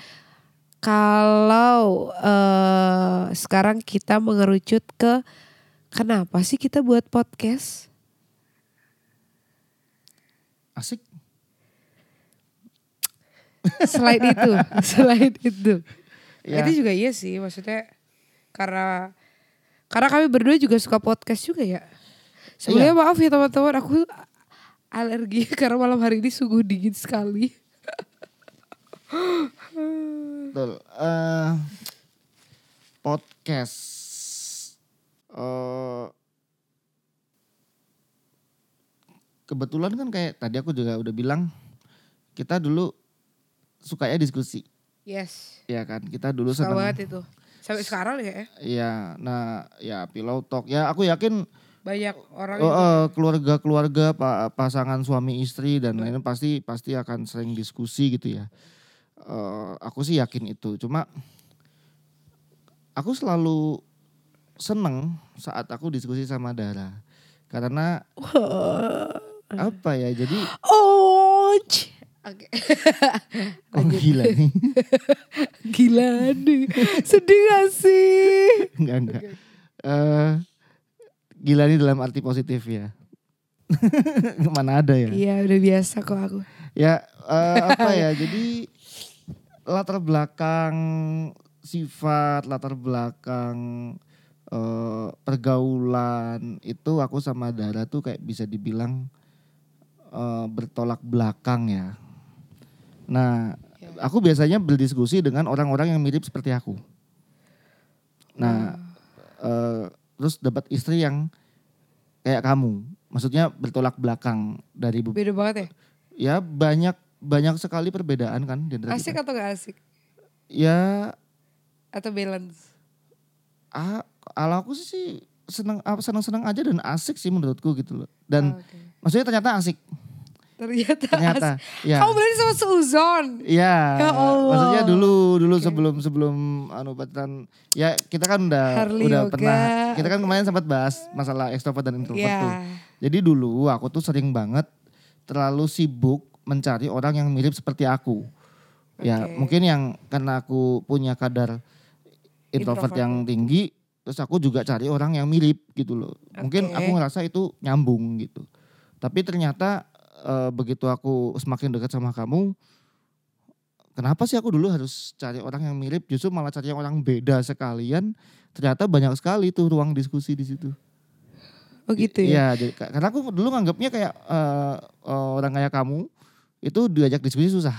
Kalau 0.87 2.15
eh 2.15 3.35
sekarang 3.35 3.83
kita 3.83 4.23
mengerucut 4.23 4.87
ke 4.95 5.27
kenapa 5.91 6.39
sih 6.47 6.55
kita 6.55 6.79
buat 6.79 7.03
podcast? 7.11 7.91
asik. 10.77 11.01
Selain 13.89 14.23
itu, 14.23 14.53
selain 14.95 15.35
itu. 15.43 15.75
Ya. 16.47 16.63
Itu 16.63 16.71
juga 16.85 16.93
iya 16.95 17.11
sih, 17.11 17.43
maksudnya 17.43 17.91
karena 18.55 19.11
karena 19.91 20.09
kami 20.13 20.27
berdua 20.31 20.55
juga 20.61 20.79
suka 20.79 21.03
podcast 21.03 21.43
juga 21.43 21.67
ya. 21.67 21.83
Sebelumnya 22.61 22.95
maaf 22.95 23.19
ya 23.19 23.33
teman-teman, 23.33 23.75
aku 23.81 24.07
alergi 24.93 25.49
karena 25.59 25.81
malam 25.81 25.99
hari 25.99 26.23
ini 26.23 26.31
sungguh 26.31 26.63
dingin 26.63 26.95
sekali. 26.95 27.51
Betul. 30.57 30.81
Eh, 30.81 31.53
podcast. 33.05 33.77
eh 35.37 36.09
kebetulan 39.45 39.93
kan 39.93 40.09
kayak 40.09 40.41
tadi 40.41 40.57
aku 40.57 40.73
juga 40.73 40.97
udah 40.97 41.13
bilang 41.13 41.53
kita 42.33 42.57
dulu 42.57 42.89
sukanya 43.85 44.17
diskusi, 44.17 44.65
Yes. 45.05 45.61
ya 45.69 45.85
kan? 45.85 46.01
Kita 46.01 46.33
dulu 46.33 46.57
Suka 46.57 46.73
senang. 46.73 46.81
banget 46.81 47.05
itu. 47.05 47.21
Sampai 47.61 47.85
sekarang 47.85 48.25
ya. 48.25 48.49
Iya, 48.57 48.93
nah 49.21 49.69
ya 49.77 50.09
pillow 50.09 50.41
talk. 50.41 50.73
Ya 50.73 50.89
aku 50.89 51.05
yakin 51.05 51.45
banyak 51.85 52.17
orang 52.33 52.65
yang 52.65 52.73
eh, 52.73 53.07
keluarga-keluarga 53.13 54.17
pa- 54.17 54.49
pasangan 54.49 55.05
suami 55.05 55.45
istri 55.45 55.85
dan 55.85 56.01
lain-lain 56.01 56.25
pasti 56.25 56.65
pasti 56.65 56.97
akan 56.97 57.29
sering 57.29 57.53
diskusi 57.53 58.17
gitu 58.17 58.41
ya. 58.41 58.49
Eh, 59.25 59.73
aku 59.81 60.05
sih 60.05 60.21
yakin 60.21 60.53
itu. 60.53 60.77
Cuma 60.77 61.09
aku 62.93 63.17
selalu 63.17 63.81
seneng 64.57 65.17
saat 65.37 65.69
aku 65.69 65.93
diskusi 65.93 66.25
sama 66.25 66.53
Dara 66.53 66.93
karena 67.49 68.05
apa 69.53 69.91
ya? 69.97 70.13
Jadi 70.13 70.39
oh 70.69 71.57
oke 72.27 72.47
oh 73.77 73.85
gila 73.87 74.25
nih. 74.27 74.51
gila 75.77 76.09
nih 76.35 76.67
sedih 77.07 77.41
gak 77.47 77.67
sih 77.71 78.51
enggak 78.83 78.97
enggak. 78.99 79.23
Eh, 79.87 80.31
gila 81.39 81.71
nih 81.71 81.79
dalam 81.79 82.03
arti 82.03 82.19
positif 82.19 82.67
ya. 82.67 82.91
Mana 84.57 84.79
ada 84.83 84.95
ya? 84.95 85.11
iya 85.11 85.35
udah 85.43 85.59
biasa 85.59 86.07
kok 86.07 86.15
aku 86.19 86.39
Ya 86.79 87.03
eh, 87.27 87.61
apa 87.63 87.91
ya? 87.95 88.15
Jadi 88.15 88.71
latar 89.67 89.99
belakang 89.99 90.77
sifat, 91.61 92.47
latar 92.47 92.79
belakang 92.79 93.59
eh, 94.49 95.09
pergaulan 95.27 96.63
itu 96.63 97.03
aku 97.03 97.19
sama 97.19 97.51
Dara 97.51 97.83
tuh 97.85 98.07
kayak 98.07 98.23
bisa 98.23 98.47
dibilang 98.47 99.11
eh, 100.15 100.47
bertolak 100.47 101.03
belakang 101.03 101.67
ya. 101.67 101.99
Nah, 103.11 103.59
aku 103.99 104.23
biasanya 104.23 104.63
berdiskusi 104.63 105.19
dengan 105.23 105.51
orang-orang 105.51 105.95
yang 105.95 106.01
mirip 106.03 106.23
seperti 106.23 106.55
aku. 106.55 106.79
Nah, 108.39 108.79
eh, 109.43 109.91
terus 110.15 110.39
dapat 110.39 110.71
istri 110.71 111.03
yang 111.03 111.27
kayak 112.23 112.47
kamu. 112.47 112.87
Maksudnya 113.11 113.51
bertolak 113.51 113.99
belakang 113.99 114.63
dari 114.71 115.03
be- 115.03 115.15
beda 115.15 115.35
banget 115.35 115.57
ya 115.57 115.69
ya 116.17 116.35
banyak 116.41 116.97
banyak 117.19 117.57
sekali 117.57 117.89
perbedaan 117.89 118.43
kan 118.43 118.59
di 118.63 118.77
antara 118.77 118.93
asik 118.93 119.13
kita. 119.13 119.23
atau 119.23 119.33
gak 119.33 119.51
asik 119.53 119.77
Ya 120.47 121.11
atau 121.89 122.11
balance 122.11 122.71
ah, 123.69 124.01
kalau 124.29 124.57
aku 124.61 124.73
sih 124.73 125.19
seneng 125.45 125.79
ah, 125.81 125.97
seneng-seneng 125.97 126.43
aja 126.43 126.61
dan 126.61 126.79
asik 126.81 127.15
sih 127.15 127.29
menurutku 127.29 127.71
gitu 127.73 127.97
loh. 127.97 128.09
Dan 128.25 128.53
Ah, 128.53 128.59
oke. 128.59 128.79
maksudnya 129.01 129.25
ternyata 129.25 129.55
asik. 129.55 129.79
ternyata, 130.57 131.05
Ternyata 131.07 131.49
asik. 131.55 131.85
ya. 131.85 131.99
kamu 131.99 132.13
berarti 132.13 132.35
sama 132.35 132.55
Suzon 132.55 133.25
Iya. 133.43 133.77
Ya 133.95 134.09
Allah. 134.09 134.49
Maksudnya 134.49 134.83
dulu 134.85 135.13
dulu 135.37 135.55
Oke. 135.55 135.63
sebelum 135.63 135.95
sebelum 135.99 136.35
anu 136.71 136.93
pacaran 136.93 137.45
ya 137.73 137.93
kita 137.95 138.25
kan 138.25 138.41
udah 138.43 138.67
Harley 138.77 139.05
udah 139.05 139.21
yoga. 139.23 139.33
pernah 139.33 139.59
kita 139.93 140.09
kan 140.09 140.19
kemarin 140.19 140.45
sempat 140.45 140.65
bahas 140.65 140.95
masalah 141.11 141.51
ekstrovert 141.51 141.85
dan 141.85 141.97
introvert 141.97 142.23
ya 142.23 142.39
tuh. 142.39 142.53
Jadi 142.99 143.19
dulu 143.21 143.67
aku 143.67 143.87
tuh 143.89 144.01
sering 144.01 144.31
banget 144.31 144.65
terlalu 145.25 145.67
sibuk 145.67 146.25
mencari 146.47 146.87
orang 146.87 147.19
yang 147.19 147.29
mirip 147.29 147.53
seperti 147.53 147.85
aku. 147.85 148.23
Ya, 148.97 149.27
Oke. 149.29 149.37
mungkin 149.37 149.61
yang 149.61 149.83
karena 150.09 150.41
aku 150.41 150.81
punya 150.87 151.13
kadar 151.13 151.61
introvert, 152.49 152.89
Introvert. 152.89 152.97
yang 152.97 153.13
tinggi, 153.27 153.69
terus 154.01 154.17
aku 154.17 154.41
juga 154.41 154.65
cari 154.65 154.89
orang 154.89 155.19
yang 155.19 155.27
mirip 155.29 155.61
gitu 155.75 155.93
loh. 155.93 156.17
Mungkin 156.33 156.71
Oke. 156.71 156.77
aku 156.79 156.89
ngerasa 156.97 157.21
itu 157.21 157.53
nyambung 157.61 158.17
gitu. 158.17 158.47
Tapi 158.97 159.21
ternyata 159.21 159.85
eh, 160.25 160.49
begitu 160.49 160.89
aku 160.89 161.37
semakin 161.37 161.77
dekat 161.77 161.93
sama 161.93 162.15
kamu, 162.15 162.57
kenapa 163.93 164.25
sih 164.25 164.37
aku 164.37 164.49
dulu 164.49 164.73
harus 164.73 165.13
cari 165.17 165.41
orang 165.41 165.69
yang 165.69 165.77
mirip, 165.77 166.09
justru 166.09 166.33
malah 166.33 166.49
cari 166.49 166.73
yang 166.73 166.81
orang 166.81 167.05
beda 167.05 167.43
sekalian. 167.43 168.17
Ternyata 168.57 168.89
banyak 168.89 169.13
sekali 169.13 169.53
tuh 169.53 169.69
ruang 169.69 169.93
diskusi 169.93 170.33
di 170.33 170.47
situ. 170.47 170.73
oh 171.87 171.95
gitu 171.95 172.19
ya 172.19 172.57
Iya, 172.59 172.67
jadi- 172.67 172.75
karena 172.75 173.07
aku 173.07 173.31
dulu 173.31 173.47
nganggapnya 173.53 173.91
kayak 173.93 174.13
eh, 174.17 174.75
orang 175.07 175.53
kayak 175.53 175.71
kamu 175.71 176.11
itu 176.59 176.81
diajak 176.89 177.21
diskusi 177.21 177.51
susah. 177.51 177.77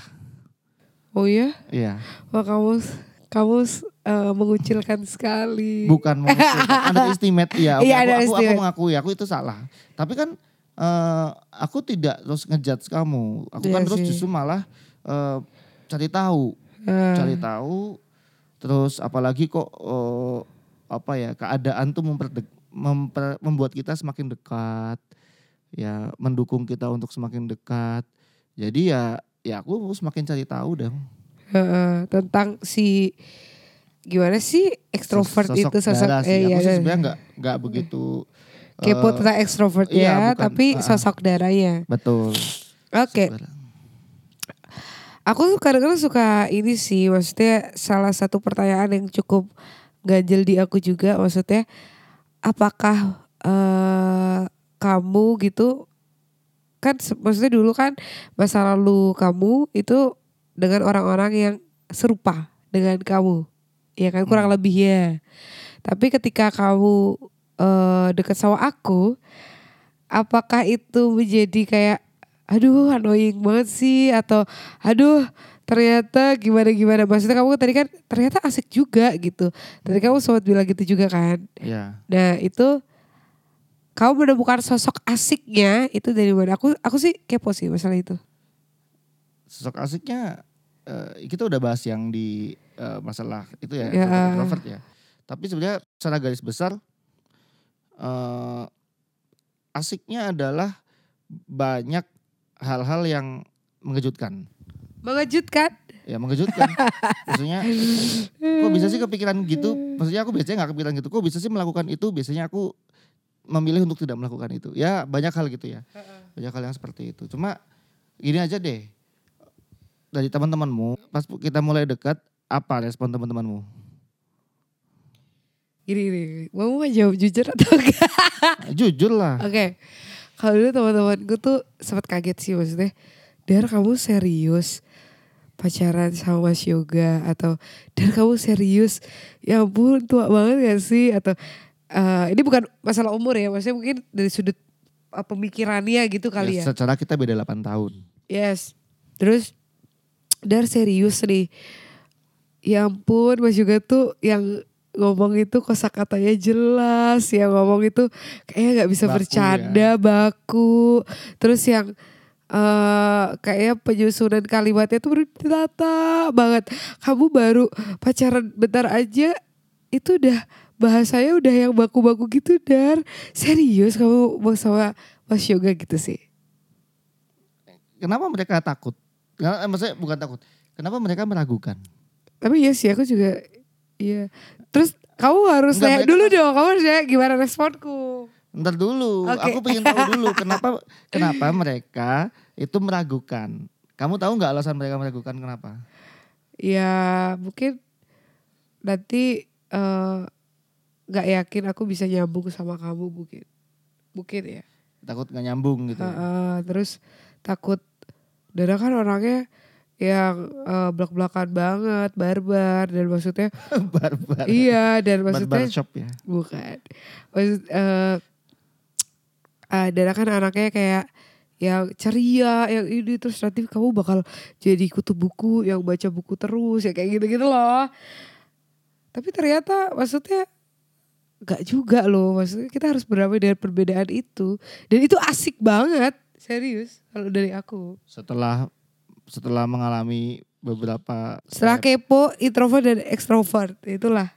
oh 1.12 1.25
ya 1.25 1.51
Iya, 1.69 1.98
wah 2.29 2.43
kamu 2.43 2.77
kamu 3.27 3.55
eh, 4.05 4.31
mengucilkan 4.31 5.00
sekali 5.03 5.86
bukan 5.86 6.15
mengucilkan, 6.15 6.79
underestimate. 6.93 7.51
Iya, 7.53 7.81
oke, 7.81 7.86
Iya, 7.86 7.96
aku, 7.98 8.01
aku, 8.01 8.07
aku 8.07 8.13
underestimate. 8.13 8.57
mengakui 8.57 8.93
aku 8.96 9.10
itu 9.12 9.25
salah. 9.25 9.57
Tapi 9.93 10.13
kan 10.13 10.29
eh, 10.77 11.27
aku 11.51 11.77
tidak 11.81 12.22
terus 12.22 12.46
ngejudge 12.46 12.88
kamu. 12.88 13.24
Aku 13.51 13.65
kan 13.67 13.81
Iya 13.81 13.88
terus 13.89 14.00
sih. 14.00 14.07
justru 14.07 14.27
malah 14.27 14.63
eh, 15.03 15.38
cari 15.88 16.07
tahu, 16.07 16.55
Eh, 16.88 17.15
cari 17.17 17.36
tahu. 17.36 18.00
Terus 18.57 18.98
apalagi 18.98 19.46
kok 19.46 19.67
eh, 19.67 20.39
apa 20.88 21.12
ya 21.19 21.31
keadaan 21.34 21.91
tuh 21.91 22.00
memperdek, 22.01 22.48
memper- 22.72 23.36
membuat 23.43 23.75
kita 23.75 23.91
semakin 23.91 24.31
dekat, 24.31 25.01
ya 25.74 26.13
mendukung 26.15 26.63
kita 26.63 26.88
untuk 26.88 27.12
semakin 27.12 27.43
dekat. 27.43 28.07
Jadi 28.58 28.90
ya 28.90 29.22
ya 29.46 29.62
aku 29.62 29.94
semakin 29.94 30.26
cari 30.26 30.44
tahu 30.44 30.70
dong. 30.82 30.98
Heeh, 31.54 32.10
tentang 32.12 32.58
si 32.66 33.14
gimana 34.08 34.40
sih 34.40 34.72
ekstrovert 34.96 35.52
Sosok 35.52 35.60
itu 35.68 35.78
sosok 35.84 36.08
Dara 36.08 36.24
sih. 36.24 36.32
eh, 36.32 36.40
aku 36.40 36.50
iya, 36.50 36.58
sih 36.58 36.64
iya. 36.64 36.76
sebenarnya 36.80 37.00
nggak 37.04 37.18
nggak 37.44 37.58
begitu 37.60 38.06
kepo 38.84 39.08
eh, 39.12 39.14
tentang 39.20 39.38
ekstrovert 39.44 39.90
iya, 39.92 40.08
ya 40.08 40.16
bukan, 40.32 40.42
tapi 40.48 40.66
ah. 40.80 40.84
sosok 40.84 41.16
darahnya 41.20 41.84
betul. 41.92 42.32
oke 42.96 43.26
aku 45.28 45.42
tuh 45.52 45.60
kadang-kadang 45.60 46.00
suka 46.00 46.48
ini 46.48 46.80
sih 46.80 47.12
maksudnya 47.12 47.76
salah 47.76 48.16
satu 48.16 48.40
pertanyaan 48.40 48.96
yang 48.96 49.06
cukup 49.12 49.52
ganjel 50.08 50.48
di 50.48 50.56
aku 50.56 50.80
juga 50.80 51.20
maksudnya 51.20 51.68
apakah 52.40 53.28
eh, 53.44 54.42
kamu 54.80 55.36
gitu 55.44 55.84
kan 56.88 56.96
maksudnya 57.20 57.51
dulu 57.51 57.75
kan 57.75 57.91
masa 58.39 58.63
lalu 58.63 59.12
kamu 59.20 59.67
itu 59.75 60.15
dengan 60.58 60.88
orang-orang 60.88 61.32
yang 61.36 61.56
serupa 61.91 62.50
dengan 62.72 63.00
kamu. 63.00 63.46
Ya 63.98 64.10
kan? 64.13 64.29
Kurang 64.29 64.50
lebih 64.50 64.74
ya 64.74 65.17
Tapi 65.82 66.13
ketika 66.13 66.53
kamu 66.53 67.17
eh, 67.58 68.08
deket 68.17 68.38
sama 68.38 68.60
aku, 68.60 69.15
apakah 70.12 70.65
itu 70.67 71.13
menjadi 71.13 71.62
kayak 71.63 72.00
aduh 72.48 72.96
annoying 72.96 73.36
banget 73.44 73.67
sih 73.67 74.08
atau 74.15 74.48
aduh 74.79 75.27
ternyata 75.67 76.36
gimana 76.39 76.72
gimana? 76.72 77.03
Maksudnya 77.03 77.44
kamu 77.44 77.60
tadi 77.60 77.74
kan 77.75 77.88
ternyata 78.08 78.38
asik 78.44 78.67
juga 78.72 79.12
gitu. 79.20 79.51
Tadi 79.84 80.00
kamu 80.00 80.17
sempat 80.24 80.44
bilang 80.44 80.63
gitu 80.67 80.96
juga 80.96 81.08
kan? 81.12 81.44
Ya. 81.60 82.00
nah 82.08 82.39
itu 82.39 82.79
kamu 83.98 84.30
menemukan 84.30 84.62
sosok 84.62 85.01
asiknya 85.04 85.89
itu 85.89 86.13
dari 86.13 86.30
mana 86.30 86.54
aku 86.54 86.77
aku 86.86 86.98
sih 87.01 87.18
kepo 87.25 87.50
sih 87.50 87.66
masalah 87.68 87.98
itu 87.98 88.13
Sosok 89.48 89.80
asiknya 89.80 90.44
eh, 90.86 91.25
kita 91.25 91.48
udah 91.48 91.58
bahas 91.58 91.82
yang 91.88 92.12
di 92.12 92.54
eh, 92.77 93.00
masalah 93.01 93.48
itu 93.58 93.74
ya, 93.74 93.89
Ya. 93.89 94.06
introvert, 94.06 94.30
introvert 94.30 94.63
ya. 94.68 94.80
Tapi 95.24 95.44
sebenarnya 95.48 95.75
secara 95.98 96.18
garis 96.20 96.44
besar 96.44 96.72
eh, 97.98 98.63
asiknya 99.74 100.30
adalah 100.30 100.77
banyak 101.48 102.04
hal-hal 102.60 103.01
yang 103.08 103.25
mengejutkan. 103.80 104.46
mengejutkan 105.01 105.72
Ya 106.08 106.16
mengejutkan. 106.20 106.72
Maksudnya 107.27 107.68
kok 108.39 108.72
bisa 108.72 108.88
sih 108.88 109.00
kepikiran 109.00 109.44
gitu? 109.44 109.75
Maksudnya 110.00 110.24
aku 110.24 110.32
biasanya 110.32 110.63
nggak 110.63 110.72
kepikiran 110.72 110.94
gitu. 110.96 111.08
Kok 111.12 111.24
bisa 111.24 111.38
sih 111.39 111.51
melakukan 111.51 111.88
itu? 111.92 112.12
Biasanya 112.16 112.48
aku 112.48 112.72
memilih 113.48 113.88
untuk 113.88 114.04
tidak 114.04 114.20
melakukan 114.20 114.51
itu. 114.51 114.70
Ya 114.75 115.08
banyak 115.08 115.32
hal 115.32 115.48
gitu 115.48 115.66
ya. 115.72 115.82
Banyak 116.36 116.51
hal 116.51 116.63
yang 116.70 116.75
seperti 116.75 117.16
itu. 117.16 117.25
Cuma 117.32 117.58
gini 118.20 118.38
aja 118.38 118.60
deh. 118.60 118.86
Dari 120.08 120.32
teman-temanmu, 120.32 121.12
pas 121.12 121.27
kita 121.27 121.60
mulai 121.60 121.84
dekat, 121.84 122.16
apa 122.48 122.75
respon 122.84 123.12
teman-temanmu? 123.12 123.63
gini 125.88 126.01
gini 126.12 126.20
gini. 126.20 126.46
mau 126.51 126.68
mau 126.68 126.84
jawab 126.84 127.16
jujur 127.16 127.48
atau 127.48 127.72
enggak 127.80 128.12
Jujur 128.77 129.12
lah. 129.16 129.39
Oke, 129.39 129.80
kalau 130.36 130.60
dulu 130.60 130.70
teman-temanku 130.75 131.36
tuh 131.39 131.63
sempat 131.80 132.04
kaget 132.12 132.38
sih 132.44 132.54
maksudnya. 132.60 132.92
Dar 133.48 133.63
kamu 133.72 133.96
serius 133.96 134.84
pacaran 135.56 136.12
sama 136.12 136.51
Mas 136.51 136.68
Yoga 136.68 137.24
atau 137.24 137.56
Dar 137.96 138.12
kamu 138.12 138.36
serius? 138.36 139.00
Ya 139.39 139.63
ampun 139.63 140.04
tua 140.04 140.27
banget 140.27 140.60
gak 140.68 140.82
sih? 140.84 141.16
Atau 141.16 141.39
eh, 141.91 142.25
ini 142.36 142.41
bukan 142.44 142.63
masalah 142.84 143.12
umur 143.15 143.36
ya, 143.36 143.51
maksudnya 143.51 143.75
mungkin 143.75 143.98
dari 144.12 144.29
sudut 144.32 144.58
eh, 145.13 145.25
pemikirannya 145.25 146.01
gitu 146.12 146.27
kali 146.32 146.60
ya. 146.60 146.63
Ya, 146.63 146.72
secara 146.72 146.96
kita 147.00 147.15
beda 147.15 147.36
8 147.36 147.63
tahun. 147.63 148.03
Yes. 148.27 148.75
Terus 149.17 149.58
Dar 150.46 150.70
serius 150.70 151.25
nih. 151.25 151.50
Ya 152.62 152.86
ampun 152.86 153.39
Mas 153.39 153.56
Yoga 153.56 153.79
tuh 153.79 154.13
yang 154.20 154.62
ngomong 154.98 155.38
itu 155.38 155.62
kosakatanya 155.62 156.34
jelas, 156.36 157.29
yang 157.29 157.53
ngomong 157.53 157.86
itu 157.86 158.10
kayaknya 158.50 158.72
nggak 158.82 158.91
bisa 158.91 159.06
Baku 159.08 159.15
bercanda, 159.15 159.89
baku. 159.96 161.06
Terus 161.38 161.62
yang 161.70 161.94
eh 162.48 163.25
kayaknya 163.44 163.74
penyusunan 163.79 164.44
kalimatnya 164.46 165.00
tuh 165.00 165.12
bertata 165.15 166.27
banget. 166.34 166.70
Kamu 167.01 167.25
baru 167.32 167.65
pacaran 168.01 168.51
bentar 168.53 168.89
aja 168.89 169.32
itu 169.94 170.10
udah 170.20 170.44
bahasanya 170.77 171.38
udah 171.38 171.53
yang 171.53 171.74
baku-baku 171.74 172.29
gitu 172.31 172.57
Dar. 172.57 173.01
Serius 173.34 173.98
kamu 173.98 174.38
mau 174.38 174.53
sama 174.53 174.93
Mas 175.25 175.43
Yoga 175.46 175.74
gitu 175.74 175.98
sih? 175.98 176.22
Kenapa 177.98 178.29
mereka 178.29 178.62
takut? 178.62 178.93
Kenapa, 179.34 179.57
eh, 179.62 179.69
maksudnya 179.69 179.96
bukan 179.96 180.17
takut. 180.17 180.39
Kenapa 180.74 180.98
mereka 180.98 181.25
meragukan? 181.25 181.77
Tapi 182.38 182.62
iya 182.62 182.72
sih 182.72 182.93
aku 182.93 183.01
juga 183.01 183.41
iya. 183.98 184.29
Terus 184.69 184.93
kamu 185.17 185.39
harus 185.50 185.75
Enggak, 185.77 185.89
nanya 185.89 185.98
mereka 185.98 186.12
dulu 186.13 186.24
kan- 186.24 186.34
dong, 186.34 186.51
kamu 186.53 186.67
harus 186.69 186.84
nanya 186.86 187.03
gimana 187.03 187.34
responku. 187.36 188.00
Ntar 188.53 188.74
dulu, 188.74 189.25
Oke. 189.25 189.41
aku 189.43 189.57
pengen 189.62 189.84
tahu 189.84 190.01
dulu 190.13 190.27
kenapa 190.41 190.67
kenapa 191.10 191.46
mereka 191.51 192.12
itu 192.53 192.77
meragukan. 192.77 193.50
Kamu 193.98 194.22
tahu 194.22 194.31
nggak 194.37 194.51
alasan 194.53 194.77
mereka 194.77 195.01
meragukan 195.01 195.33
kenapa? 195.33 195.81
Ya 196.53 196.94
mungkin 197.35 197.81
nanti 198.79 199.50
eh, 199.74 200.20
nggak 201.07 201.27
yakin 201.27 201.63
aku 201.72 201.87
bisa 201.87 202.03
nyambung 202.03 202.51
sama 202.51 202.75
kamu 202.75 203.07
mungkin. 203.07 203.43
Mungkin 204.11 204.43
ya. 204.59 204.63
Takut 205.07 205.31
nggak 205.31 205.46
nyambung 205.48 205.87
gitu. 205.91 206.03
Heeh, 206.03 206.55
terus 206.67 207.00
takut 207.41 207.79
Dara 208.51 208.75
kan 208.81 208.89
orangnya 208.91 209.46
yang 209.98 210.50
eh, 210.51 210.89
belak-belakan 210.93 211.48
banget, 211.50 212.11
barbar 212.13 212.85
dan 212.91 213.05
maksudnya 213.09 213.50
Barbar. 213.96 214.46
iya 214.46 215.01
dan 215.01 215.25
Barbar 215.25 215.41
maksudnya 215.48 215.67
shop 215.74 215.89
ya. 215.96 216.09
Bukan. 216.27 216.77
Maksud 217.33 217.61
eh 217.72 218.15
ah, 219.72 219.87
Dara 219.89 220.11
kan 220.11 220.27
anaknya 220.27 220.70
kayak 220.70 221.05
yang 221.57 221.89
ceria, 221.98 222.70
yang 222.70 222.85
ini 222.85 223.17
terus 223.17 223.41
nanti 223.41 223.65
kamu 223.65 223.89
bakal 223.89 224.22
jadi 224.61 224.85
kutu 224.93 225.17
buku 225.17 225.65
yang 225.65 225.81
baca 225.81 226.05
buku 226.13 226.37
terus 226.37 226.85
ya 226.85 226.93
kayak 226.93 227.17
gitu-gitu 227.17 227.46
loh. 227.50 227.89
Tapi 229.09 229.29
ternyata 229.33 229.98
maksudnya 229.98 230.46
gak 231.44 231.62
juga 231.66 232.06
loh. 232.06 232.38
Maksudnya 232.38 232.70
kita 232.70 232.94
harus 232.94 233.04
berdamai 233.06 233.42
dengan 233.42 233.58
perbedaan 233.58 234.10
itu. 234.10 234.58
Dan 234.90 235.00
itu 235.06 235.18
asik 235.28 235.58
banget. 235.62 236.16
Serius 236.38 237.02
kalau 237.14 237.28
dari 237.34 237.50
aku. 237.52 237.98
Setelah 238.06 238.70
setelah 239.28 239.68
mengalami 239.68 240.46
beberapa 240.64 241.42
Setelah 241.50 241.78
step, 241.82 242.06
kepo, 242.06 242.22
introvert 242.40 242.84
dan 242.86 243.00
extrovert. 243.06 243.76
Itulah. 243.86 244.32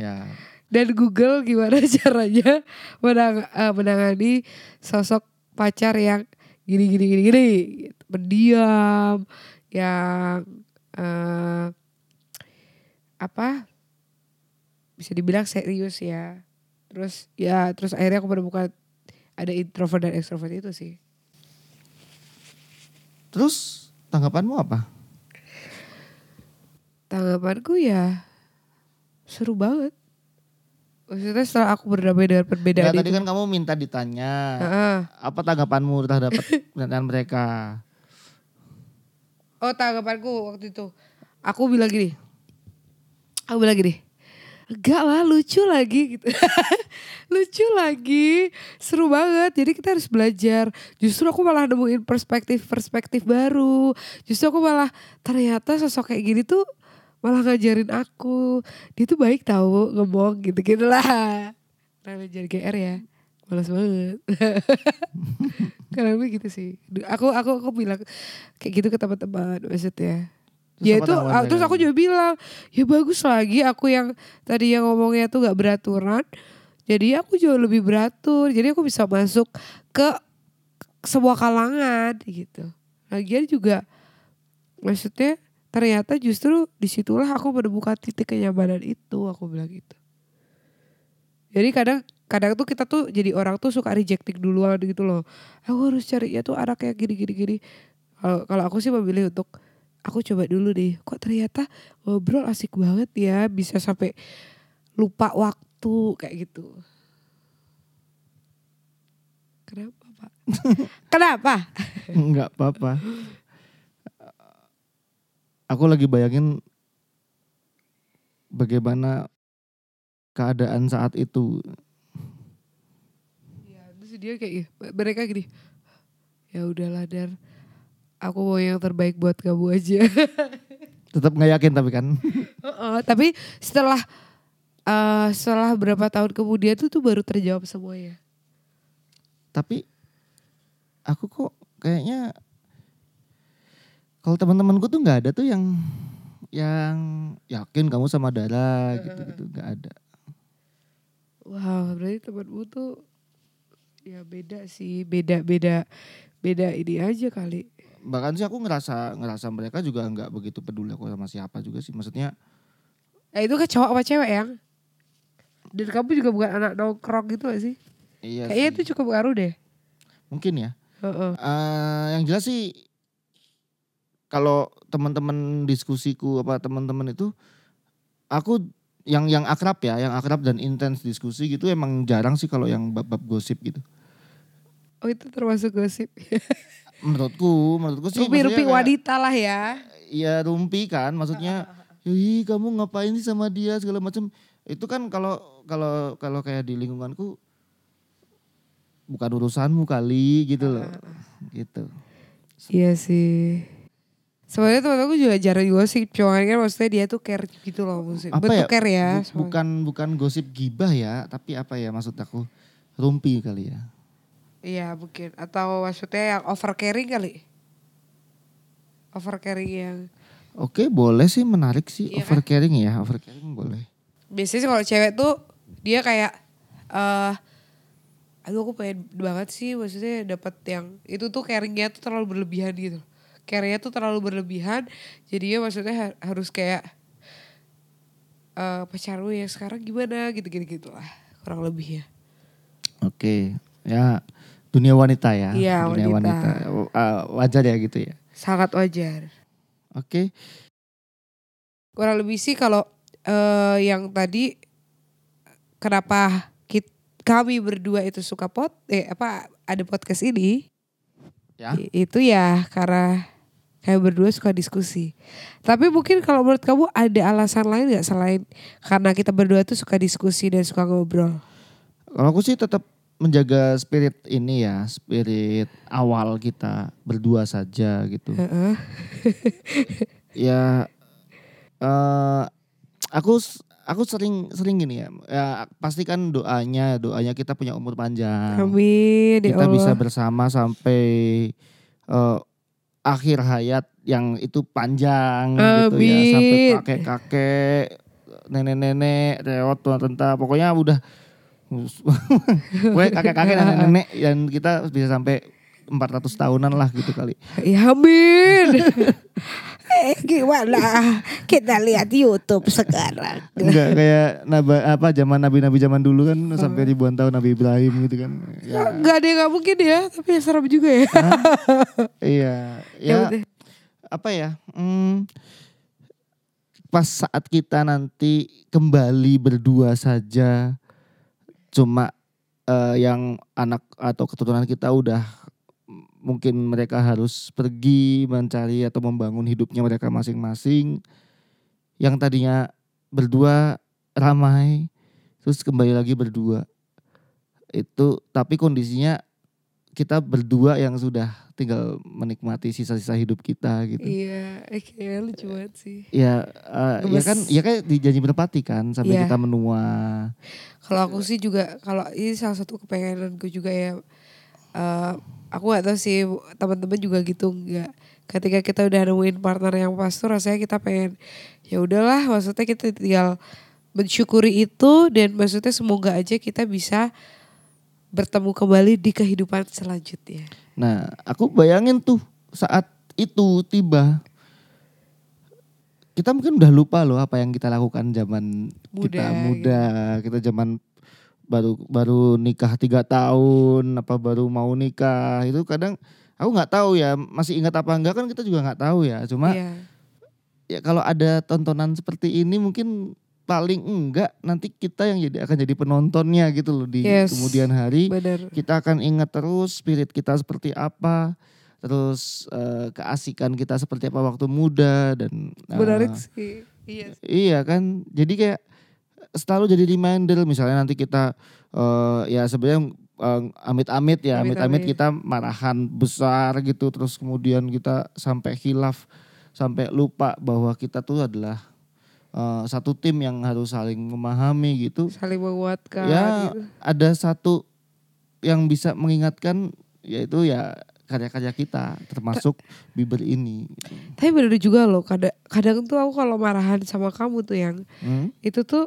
ya 0.00 0.24
dan 0.70 0.94
Google 0.94 1.42
gimana 1.42 1.82
caranya 1.98 2.62
menang, 3.02 3.44
eh, 3.50 3.72
menangani 3.74 4.32
sosok 4.78 5.26
pacar 5.58 5.98
yang 5.98 6.24
gini 6.64 6.86
gini 6.86 7.04
gini 7.10 7.22
gini 7.26 7.46
pendiam 8.06 9.26
yang 9.74 10.46
eh, 10.94 11.66
apa 13.20 13.66
bisa 15.00 15.16
dibilang 15.16 15.48
serius 15.48 15.96
ya 16.04 16.44
terus 16.92 17.32
ya 17.40 17.72
terus 17.72 17.96
akhirnya 17.96 18.20
aku 18.20 18.28
menemukan 18.28 18.68
ada 19.32 19.52
introvert 19.56 20.04
dan 20.04 20.12
extrovert 20.12 20.52
itu 20.52 20.68
sih 20.76 20.92
terus 23.32 23.88
tanggapanmu 24.12 24.60
apa? 24.60 24.84
tanggapanku 27.08 27.80
ya 27.80 28.26
seru 29.24 29.56
banget 29.56 29.96
maksudnya 31.08 31.44
setelah 31.48 31.68
aku 31.72 31.88
berdamai 31.88 32.28
dengan 32.28 32.44
Ya, 32.44 32.50
perbedaan 32.52 32.92
tadi 32.92 33.08
itu 33.08 33.16
kan 33.16 33.24
kamu 33.24 33.42
minta 33.48 33.72
ditanya 33.72 34.34
Heeh. 34.60 34.96
apa 35.16 35.40
tanggapanmu 35.40 35.96
terhadap 36.06 36.30
pernyataan 36.76 37.06
mereka? 37.08 37.44
Oh 39.60 39.72
tanggapanku 39.74 40.54
waktu 40.54 40.70
itu. 40.72 40.88
Aku 41.42 41.68
bilang 41.68 41.90
gini. 41.90 42.16
Aku 43.44 43.60
bilang 43.60 43.76
gini. 43.76 44.00
Enggak 44.70 45.02
lah 45.02 45.26
lucu 45.26 45.58
lagi 45.66 46.14
gitu. 46.14 46.30
lucu 47.34 47.66
lagi. 47.74 48.54
Seru 48.78 49.10
banget. 49.10 49.58
Jadi 49.58 49.70
kita 49.74 49.98
harus 49.98 50.06
belajar. 50.06 50.70
Justru 51.02 51.26
aku 51.26 51.42
malah 51.42 51.66
nemuin 51.66 52.06
perspektif-perspektif 52.06 53.26
baru. 53.26 53.90
Justru 54.22 54.54
aku 54.54 54.62
malah 54.62 54.86
ternyata 55.26 55.74
sosok 55.74 56.14
kayak 56.14 56.22
gini 56.22 56.42
tuh 56.46 56.62
malah 57.18 57.42
ngajarin 57.42 57.90
aku. 57.90 58.62
Dia 58.94 59.10
tuh 59.10 59.18
baik 59.18 59.42
tahu 59.42 59.90
ngomong 59.90 60.38
gitu-gitu 60.38 60.86
lah. 60.86 61.50
Nah, 62.06 62.14
jadi 62.30 62.46
GR 62.46 62.76
ya. 62.78 62.94
Males 63.50 63.66
banget. 63.66 64.18
Karena 65.98 66.14
gitu 66.30 66.46
sih. 66.46 66.78
Aku 67.10 67.34
aku 67.34 67.58
aku 67.58 67.70
bilang 67.74 67.98
kayak 68.62 68.72
gitu 68.78 68.88
ke 68.94 68.98
teman-teman 69.02 69.58
maksudnya. 69.66 70.30
Terus 70.80 70.88
ya 70.88 70.96
itu 70.96 71.12
ah, 71.12 71.44
terus 71.44 71.60
aku 71.60 71.76
juga 71.76 71.92
bilang 71.92 72.34
ya 72.72 72.88
bagus 72.88 73.20
lagi 73.20 73.60
aku 73.60 73.92
yang 73.92 74.16
tadi 74.48 74.72
yang 74.72 74.88
ngomongnya 74.88 75.28
tuh 75.28 75.44
gak 75.44 75.56
beraturan. 75.56 76.24
Jadi 76.88 77.14
aku 77.14 77.36
jauh 77.36 77.60
lebih 77.60 77.84
beratur. 77.84 78.48
Jadi 78.48 78.72
aku 78.72 78.80
bisa 78.82 79.04
masuk 79.04 79.46
ke 79.92 80.08
semua 81.04 81.36
kalangan 81.36 82.16
gitu. 82.24 82.64
Lagian 83.12 83.44
juga 83.44 83.84
maksudnya 84.80 85.36
ternyata 85.68 86.16
justru 86.16 86.66
di 86.80 86.88
situlah 86.88 87.28
aku 87.28 87.52
menemukan 87.52 87.94
titik 88.00 88.32
kenyamanan 88.32 88.80
itu 88.80 89.28
aku 89.28 89.52
bilang 89.52 89.68
gitu. 89.68 89.96
Jadi 91.52 91.68
kadang 91.76 92.00
kadang 92.24 92.56
tuh 92.56 92.64
kita 92.64 92.88
tuh 92.88 93.12
jadi 93.12 93.36
orang 93.36 93.60
tuh 93.60 93.68
suka 93.68 93.92
rejecting 93.92 94.40
duluan 94.40 94.80
gitu 94.80 95.04
loh. 95.04 95.28
Aku 95.68 95.92
harus 95.92 96.08
carinya 96.08 96.40
tuh 96.40 96.56
anak 96.56 96.80
yang 96.88 96.96
gini 96.96 97.14
gini 97.20 97.32
gini. 97.36 97.56
Kalau 98.16 98.48
kalau 98.48 98.62
aku 98.64 98.80
sih 98.80 98.88
memilih 98.88 99.28
untuk 99.28 99.46
aku 100.04 100.24
coba 100.24 100.48
dulu 100.48 100.72
deh. 100.72 100.96
Kok 101.04 101.20
ternyata 101.20 101.68
ngobrol 102.04 102.46
asik 102.48 102.76
banget 102.76 103.10
ya, 103.16 103.46
bisa 103.46 103.76
sampai 103.76 104.16
lupa 104.96 105.32
waktu 105.32 105.94
kayak 106.20 106.48
gitu. 106.48 106.66
Kenapa, 109.64 110.06
Pak? 110.18 110.32
Kenapa? 111.12 111.54
Enggak 112.10 112.50
apa-apa. 112.56 112.98
Aku 115.70 115.86
lagi 115.86 116.10
bayangin 116.10 116.58
bagaimana 118.50 119.30
keadaan 120.34 120.90
saat 120.90 121.14
itu. 121.14 121.62
Ya, 123.70 123.86
terus 123.94 124.18
dia 124.18 124.34
kayak 124.34 124.66
mereka 124.90 125.22
gini. 125.30 125.46
Ya 126.50 126.66
udahlah 126.66 127.06
Dar. 127.06 127.30
Aku 128.20 128.38
mau 128.44 128.60
yang 128.60 128.76
terbaik 128.76 129.16
buat 129.16 129.34
kamu 129.40 129.72
aja. 129.72 130.04
Tetap 131.16 131.32
nggak 131.32 131.50
yakin 131.56 131.72
tapi 131.72 131.90
kan. 131.90 132.06
Heeh, 132.60 132.96
tapi 133.02 133.32
setelah 133.58 133.98
eh 134.84 135.28
setelah 135.32 135.72
berapa 135.74 136.06
tahun 136.08 136.36
kemudian 136.36 136.76
tuh 136.76 136.88
tuh 136.92 137.02
baru 137.04 137.20
terjawab 137.24 137.64
semuanya. 137.64 138.16
tapi 139.50 139.82
aku 141.02 141.26
kok 141.26 141.52
kayaknya 141.82 142.30
kalau 144.22 144.36
teman-temanku 144.38 144.86
tuh 144.86 145.02
nggak 145.02 145.18
ada 145.26 145.30
tuh 145.34 145.42
yang 145.42 145.74
yang 146.54 146.96
yakin 147.50 147.90
kamu 147.90 148.06
sama 148.06 148.30
Dara 148.30 148.94
gitu-gitu 149.02 149.42
nggak 149.50 149.68
ada. 149.80 149.92
Wow, 151.42 151.98
berarti 151.98 152.30
temanmu 152.30 152.62
tuh 152.68 153.02
ya 154.06 154.22
beda 154.22 154.70
sih, 154.70 155.02
beda 155.02 155.42
beda 155.42 155.82
beda 156.38 156.68
ini 156.78 157.02
aja 157.02 157.26
kali. 157.32 157.66
Bahkan 158.00 158.32
sih 158.34 158.44
aku 158.44 158.56
ngerasa 158.58 159.14
ngerasa 159.14 159.46
mereka 159.52 159.84
juga 159.84 160.08
nggak 160.08 160.32
begitu 160.32 160.64
peduli 160.64 160.96
aku 160.96 161.04
sama 161.06 161.28
siapa 161.28 161.60
juga 161.60 161.84
sih. 161.84 161.92
Maksudnya 161.92 162.32
Eh 163.30 163.46
itu 163.46 163.54
kan 163.54 163.68
cowok 163.68 163.88
apa 163.94 164.02
cewek 164.02 164.30
yang? 164.30 164.48
Dan 165.70 165.86
kamu 165.86 166.18
juga 166.18 166.30
bukan 166.34 166.50
anak 166.50 166.72
nongkrong 166.74 167.30
gitu 167.30 167.46
gak 167.46 167.62
sih? 167.62 167.74
iya 168.20 168.50
Kayaknya 168.50 168.66
sih. 168.66 168.74
itu 168.74 168.80
cukup 168.90 169.14
ngaruh 169.14 169.34
deh. 169.38 169.52
mungkin 170.26 170.54
ya. 170.58 170.70
Heeh. 171.00 171.32
Eh, 171.38 172.06
yang 172.18 172.22
jelas 172.26 172.42
sih 172.42 172.74
kalau 174.30 174.70
teman-teman 174.90 175.66
diskusiku 175.66 176.38
apa 176.42 176.58
teman-teman 176.58 177.10
itu 177.10 177.30
aku 178.30 178.62
yang 179.02 179.26
yang 179.26 179.42
akrab 179.46 179.78
ya, 179.82 179.98
yang 179.98 180.12
akrab 180.14 180.42
dan 180.42 180.58
intens 180.58 181.02
diskusi 181.02 181.50
gitu 181.50 181.66
emang 181.66 182.06
jarang 182.06 182.38
sih 182.38 182.46
kalau 182.46 182.66
yang 182.70 182.94
bab-bab 182.94 183.22
gosip 183.26 183.58
gitu. 183.62 183.78
Oh 185.00 185.08
itu 185.08 185.26
termasuk 185.32 185.72
gosip. 185.72 186.10
Menurutku, 187.00 187.80
menurutku 187.80 188.08
sih 188.12 188.24
maksudnya 188.28 188.56
kayak- 188.60 188.70
wanita 188.70 189.14
lah 189.16 189.34
ya. 189.34 189.60
Iya 190.10 190.42
rumpi 190.42 190.90
kan, 190.90 191.14
maksudnya, 191.14 191.70
"Ih, 192.02 192.42
kamu 192.42 192.82
ngapain 192.82 193.14
sih 193.14 193.24
sama 193.24 193.46
dia 193.46 193.78
segala 193.78 194.02
macam." 194.02 194.28
Itu 194.66 194.84
kan 194.84 195.06
kalau 195.08 195.38
kalau 195.64 196.18
kalau 196.18 196.40
kayak 196.42 196.66
di 196.66 196.74
lingkunganku 196.76 197.38
bukan 199.10 199.30
urusanmu 199.30 199.86
kali 199.86 200.46
gitu 200.46 200.78
loh. 200.78 200.86
Gitu. 201.50 201.86
Iya 202.70 202.94
sih. 202.94 203.64
Sebenarnya 204.50 204.82
temen-temenku 204.82 205.14
juga 205.14 205.36
jarang 205.38 205.70
gosip, 205.70 206.10
cuman 206.10 206.42
kan 206.42 206.58
maksudnya 206.58 206.90
dia 206.90 207.04
tuh 207.06 207.22
care 207.22 207.46
gitu 207.62 207.86
loh 207.86 208.02
musik. 208.02 208.34
Apa 208.34 208.50
Bentuk 208.50 208.66
ya? 208.66 208.68
care 208.68 208.90
ya. 208.90 209.08
Bu- 209.22 209.46
bukan 209.46 209.66
bukan 209.86 210.08
gosip 210.18 210.50
gibah 210.50 210.90
ya, 210.90 211.30
tapi 211.30 211.54
apa 211.54 211.78
ya 211.78 211.94
maksud 211.94 212.18
aku? 212.18 212.42
Rumpi 212.98 213.38
kali 213.46 213.70
ya. 213.70 213.78
Iya 214.60 214.92
mungkin. 214.92 215.32
Atau 215.40 215.84
maksudnya 215.84 216.38
yang 216.38 216.42
over 216.44 216.72
caring 216.76 217.08
kali. 217.08 217.44
Over 219.16 219.40
caring 219.40 219.72
yang. 219.72 219.98
Oke, 220.54 220.90
boleh 220.90 221.30
sih 221.30 221.46
menarik 221.46 221.86
sih 221.88 222.10
Iya 222.10 222.26
overcaring 222.26 222.74
ya, 222.74 222.92
overcaring 223.00 223.54
boleh. 223.54 223.80
Biasanya 224.28 224.60
sih 224.62 224.68
kalau 224.68 224.84
cewek 224.84 225.12
tuh 225.16 225.32
dia 225.80 226.04
kayak. 226.04 226.32
eh 226.90 227.34
aduh 228.40 228.64
aku 228.66 228.72
pengen 228.82 229.04
banget 229.14 229.52
sih 229.52 229.76
maksudnya 229.76 230.24
dapat 230.34 230.56
yang 230.64 230.96
itu 231.04 231.28
tuh 231.28 231.44
caringnya 231.44 231.92
tuh 231.92 232.02
terlalu 232.02 232.36
berlebihan 232.36 232.74
gitu. 232.74 233.00
Caringnya 233.46 233.78
tuh 233.78 233.94
terlalu 233.94 234.18
berlebihan. 234.20 234.90
Jadinya 235.30 235.70
maksudnya 235.70 235.94
ha- 235.94 236.16
harus 236.20 236.50
kayak 236.50 236.82
eh 238.58 238.82
pacarmu 238.90 239.30
yang 239.30 239.48
sekarang 239.48 239.80
gimana 239.80 240.34
gitu-gitu 240.34 240.66
gitu 240.66 240.88
lah 240.90 241.06
kurang 241.46 241.62
lebih 241.64 242.02
ya. 242.02 242.04
Oke, 243.00 243.56
ya 243.86 244.20
dunia 244.70 244.94
wanita 244.94 245.34
ya. 245.34 245.50
Iya, 245.52 245.78
dunia 245.90 246.08
wanita. 246.10 246.48
Uh, 246.70 247.20
wajar 247.38 247.62
ya 247.66 247.74
gitu 247.76 248.02
ya. 248.02 248.14
Sangat 248.30 248.70
wajar. 248.72 249.26
Oke, 249.92 250.30
kurang 251.94 252.22
lebih 252.22 252.38
sih 252.38 252.54
kalau 252.54 252.86
eh 253.20 253.84
yang 253.84 254.08
tadi 254.14 254.56
kenapa 255.76 256.48
kit- 256.64 256.94
kami 257.20 257.60
berdua 257.60 258.00
itu 258.06 258.22
suka 258.24 258.48
pot 258.48 258.72
eh 258.88 259.10
apa 259.10 259.50
ada 259.66 259.82
podcast 259.84 260.24
ini 260.24 260.70
ya. 261.60 261.76
itu 261.92 262.22
ya 262.22 262.64
karena 262.72 263.28
kami 263.84 263.98
berdua 264.00 264.32
suka 264.32 264.54
diskusi 264.54 265.12
tapi 265.60 265.92
mungkin 265.92 266.24
kalau 266.24 266.40
menurut 266.40 266.64
kamu 266.64 266.88
ada 266.96 267.20
alasan 267.28 267.68
lain 267.68 267.92
nggak 267.92 268.06
selain 268.06 268.46
karena 268.80 269.10
kita 269.12 269.34
berdua 269.34 269.60
tuh 269.66 269.76
suka 269.76 270.00
diskusi 270.00 270.48
dan 270.48 270.64
suka 270.64 270.88
ngobrol 270.88 271.36
Kalau 272.08 272.28
aku 272.32 272.40
sih 272.40 272.56
tetap 272.56 272.80
menjaga 273.20 273.76
spirit 273.76 274.16
ini 274.24 274.64
ya, 274.64 274.88
spirit 274.88 275.68
awal 275.86 276.40
kita 276.40 276.88
berdua 277.04 277.44
saja 277.44 278.08
gitu. 278.08 278.32
Ya 280.30 280.86
eh 281.82 282.44
aku 283.10 283.42
aku 283.82 284.02
sering 284.06 284.46
sering 284.54 284.78
gini 284.78 285.02
ya. 285.02 285.08
Ya 285.26 285.46
pasti 285.82 286.06
kan 286.06 286.30
doanya 286.30 286.96
doanya 286.96 287.34
kita 287.34 287.58
punya 287.58 287.74
umur 287.74 287.98
panjang. 287.98 288.54
amin 288.56 289.42
ya 289.42 289.50
Kita 289.50 289.66
bisa 289.66 289.90
Allah. 289.90 289.98
bersama 289.98 290.46
sampai 290.46 291.02
eh, 292.06 292.38
akhir 293.02 293.38
hayat 293.42 293.84
yang 294.06 294.38
itu 294.38 294.62
panjang 294.62 295.56
gitu 295.56 295.96
ya 295.98 296.14
sampai 296.30 296.58
Amin. 296.62 296.72
kakek-kakek, 296.78 297.86
nenek-nenek, 298.46 299.42
reot 299.42 299.80
tenta 299.82 300.38
pokoknya 300.38 300.70
udah 300.70 300.98
gue 302.94 303.04
kakek-kakek 303.14 303.54
dan 304.18 304.36
kita 304.50 304.90
bisa 304.90 305.06
sampai 305.06 305.40
400 305.90 306.26
tahunan 306.26 306.72
lah 306.74 306.90
gitu 306.94 307.10
kali. 307.14 307.34
ya 307.66 307.90
amin 307.90 308.78
Eh 309.90 310.16
gimana? 310.22 310.78
Kita 311.50 311.82
lihat 311.82 312.06
YouTube 312.14 312.70
sekarang. 312.70 313.42
Enggak 313.58 313.98
kayak 313.98 314.46
naba 314.46 314.76
apa 314.86 315.10
zaman 315.10 315.42
nabi-nabi 315.42 315.82
zaman 315.82 315.98
dulu 315.98 316.30
kan 316.30 316.38
sampai 316.54 316.94
ribuan 316.94 317.18
tahun 317.18 317.34
Nabi 317.34 317.58
Ibrahim 317.58 318.06
gitu 318.06 318.16
kan. 318.22 318.32
Ya, 318.62 318.94
nggak 318.94 319.14
ada 319.18 319.26
yang 319.26 319.38
nggak 319.42 319.52
mungkin 319.52 319.76
ya 319.82 320.00
tapi 320.06 320.30
ya 320.38 320.40
serem 320.40 320.66
juga 320.70 320.88
ya 320.88 321.10
iya, 322.22 322.56
Ya 323.10 323.16
ya 323.34 323.42
apa 324.10 324.28
ya? 324.30 324.58
hmm, 324.74 325.26
pas 326.90 327.06
saat 327.06 327.44
kita 327.50 327.82
nanti 327.82 328.46
kembali 328.70 329.34
berdua 329.38 329.94
saja 329.98 330.74
cuma 331.70 332.10
eh, 332.66 333.06
yang 333.06 333.38
anak 333.54 333.82
atau 333.96 334.26
keturunan 334.26 334.66
kita 334.66 334.90
udah 334.90 335.22
mungkin 336.20 336.68
mereka 336.68 337.00
harus 337.00 337.48
pergi 337.56 338.28
mencari 338.28 338.84
atau 338.84 339.00
membangun 339.00 339.48
hidupnya 339.48 339.80
mereka 339.80 340.12
masing-masing. 340.12 341.00
Yang 341.96 342.14
tadinya 342.20 342.68
berdua 343.08 343.80
ramai 344.12 344.88
terus 345.40 345.64
kembali 345.64 345.96
lagi 345.96 346.12
berdua. 346.12 346.68
Itu 347.72 348.20
tapi 348.30 348.60
kondisinya 348.60 349.18
kita 349.90 350.18
berdua 350.18 350.76
yang 350.76 350.94
sudah 350.94 351.28
tinggal 351.52 351.98
menikmati 352.00 352.70
sisa-sisa 352.70 353.12
hidup 353.12 353.38
kita 353.38 353.84
gitu 353.86 354.00
iya 354.00 354.64
eh, 354.64 354.80
kayaknya 354.80 355.20
lucu 355.20 355.44
banget 355.44 355.72
sih 355.76 355.98
ya 356.08 356.46
eh, 356.48 356.96
ya 357.04 357.20
kan 357.20 357.38
ya 357.46 357.60
kan 357.60 357.74
di 357.82 357.96
janji 357.98 358.18
berpati 358.18 358.60
kan 358.60 358.84
sampai 358.90 359.12
Iya. 359.14 359.22
kita 359.24 359.36
menua 359.36 359.82
Kalau 360.80 361.06
aku 361.06 361.20
sih 361.20 361.36
juga 361.36 361.76
kalau 361.78 362.02
ini 362.10 362.34
salah 362.34 362.56
satu 362.56 362.74
kepengenanku 362.76 363.46
juga 363.46 363.68
ya. 363.68 364.00
eh, 364.72 365.12
aku 365.50 365.64
gak 365.68 365.84
tahu 365.84 365.96
sih 365.96 366.22
teman-teman 366.56 366.96
juga 366.96 367.18
gitu 367.20 367.50
nggak. 367.50 367.90
Ketika 368.24 368.58
kita 368.60 368.80
udah 368.86 369.00
nemuin 369.04 369.38
partner 369.38 369.74
yang 369.76 369.92
pas 369.92 370.14
tuh 370.14 370.30
rasanya 370.30 370.58
kita 370.58 370.78
pengen 370.78 371.18
ya 371.62 371.78
udahlah 371.78 372.24
maksudnya 372.24 372.62
kita 372.62 372.90
tinggal 372.90 373.36
mensyukuri 373.90 374.64
itu 374.64 374.92
dan 375.10 375.34
maksudnya 375.34 375.70
semoga 375.70 376.14
aja 376.14 376.38
kita 376.38 376.62
bisa 376.62 377.10
bertemu 378.10 378.50
kembali 378.50 378.92
di 378.98 379.10
kehidupan 379.14 379.66
selanjutnya. 379.70 380.46
Nah, 380.74 381.10
aku 381.22 381.46
bayangin 381.50 382.02
tuh 382.02 382.18
saat 382.50 382.86
itu 383.14 383.62
tiba 383.66 384.18
kita 386.14 386.34
mungkin 386.34 386.58
udah 386.58 386.70
lupa 386.74 387.00
loh 387.06 387.16
apa 387.16 387.38
yang 387.40 387.54
kita 387.54 387.70
lakukan 387.70 388.12
zaman 388.12 388.68
kita 388.92 388.92
Muda, 388.92 389.24
muda, 389.32 389.82
kita 390.20 390.38
zaman 390.42 390.76
baru 391.46 391.78
baru 391.88 392.36
nikah 392.36 392.76
tiga 392.76 393.00
tahun, 393.06 393.98
apa 393.98 394.14
baru 394.20 394.46
mau 394.50 394.70
nikah 394.74 395.46
itu 395.46 395.62
kadang 395.64 395.96
aku 396.36 396.50
nggak 396.50 396.70
tahu 396.70 396.98
ya 396.98 397.14
masih 397.16 397.58
ingat 397.58 397.74
apa 397.74 397.90
enggak 397.96 398.14
kan 398.18 398.26
kita 398.26 398.42
juga 398.42 398.62
nggak 398.66 398.80
tahu 398.84 399.06
ya. 399.06 399.24
Cuma 399.26 399.54
Iya. 399.54 399.70
ya 400.66 400.78
kalau 400.82 401.00
ada 401.02 401.40
tontonan 401.40 401.94
seperti 401.94 402.42
ini 402.42 402.58
mungkin 402.58 403.14
paling 403.50 403.82
enggak 403.82 404.30
nanti 404.38 404.70
kita 404.70 405.10
yang 405.10 405.18
jadi 405.26 405.42
akan 405.42 405.56
jadi 405.58 405.74
penontonnya 405.74 406.46
gitu 406.54 406.70
loh 406.70 406.86
di 406.86 407.02
Yes. 407.02 407.34
kemudian 407.34 407.66
hari 407.74 408.06
Bener. 408.06 408.46
kita 408.54 408.78
akan 408.78 409.02
ingat 409.02 409.34
terus 409.34 409.82
spirit 409.82 410.14
kita 410.14 410.38
seperti 410.38 410.70
apa, 410.70 411.34
terus 411.82 412.46
eh, 412.54 412.94
keasikan 412.94 413.58
kita 413.58 413.74
seperti 413.74 414.06
apa 414.06 414.22
waktu 414.22 414.46
muda 414.46 415.18
dan 415.18 415.50
Menarik 415.66 416.14
sih. 416.14 416.62
Iya. 416.86 417.10
Iya 417.22 417.58
kan, 417.66 418.06
jadi 418.06 418.32
kayak 418.38 418.60
selalu 419.34 419.70
jadi 419.70 419.84
reminder 419.86 420.42
misalnya 420.46 420.86
nanti 420.86 420.94
kita 420.94 421.34
eh, 421.74 422.22
ya 422.30 422.46
sebenarnya 422.46 422.94
amit-amit 423.66 424.24
ya 424.24 424.40
Amit-amit. 424.40 424.56
amit-amit 424.56 424.82
kita 424.88 425.12
marahan 425.12 425.76
besar 425.86 426.56
gitu 426.64 426.88
terus 426.88 427.20
kemudian 427.20 427.68
kita 427.68 428.08
sampai 428.16 428.56
hilaf 428.56 429.04
sampai 429.52 429.92
lupa 429.92 430.32
bahwa 430.40 430.72
kita 430.72 431.04
tuh 431.04 431.26
adalah 431.28 431.69
eh, 432.30 432.62
satu 432.66 432.92
tim 432.92 433.16
yang 433.18 433.42
harus 433.42 433.70
saling 433.70 433.98
memahami 433.98 434.86
gitu 434.86 435.08
Saling 435.10 435.38
menguatkan. 435.38 436.06
ya 436.06 436.22
gitu. 436.48 436.58
ada 436.78 437.08
satu 437.12 437.52
yang 438.40 438.64
bisa 438.64 438.94
mengingatkan 438.94 439.68
yaitu 440.00 440.48
ya 440.48 440.72
karya-karya 441.04 441.50
kita 441.50 441.98
termasuk 442.06 442.54
Bieber 442.94 443.18
ini 443.18 443.66
gitu. 443.66 443.92
Tapi 444.14 444.30
bener 444.30 444.54
juga 444.56 444.86
loh, 444.86 445.02
kadang, 445.02 445.34
kadang 445.50 445.82
tuh 445.82 445.98
aku 445.98 446.14
kalau 446.14 446.38
marahan 446.38 446.78
sama 446.86 447.10
kamu 447.10 447.42
tuh 447.42 447.58
yang 447.58 447.76
Hmm? 447.98 448.30
itu 448.40 448.62
tuh 448.62 448.86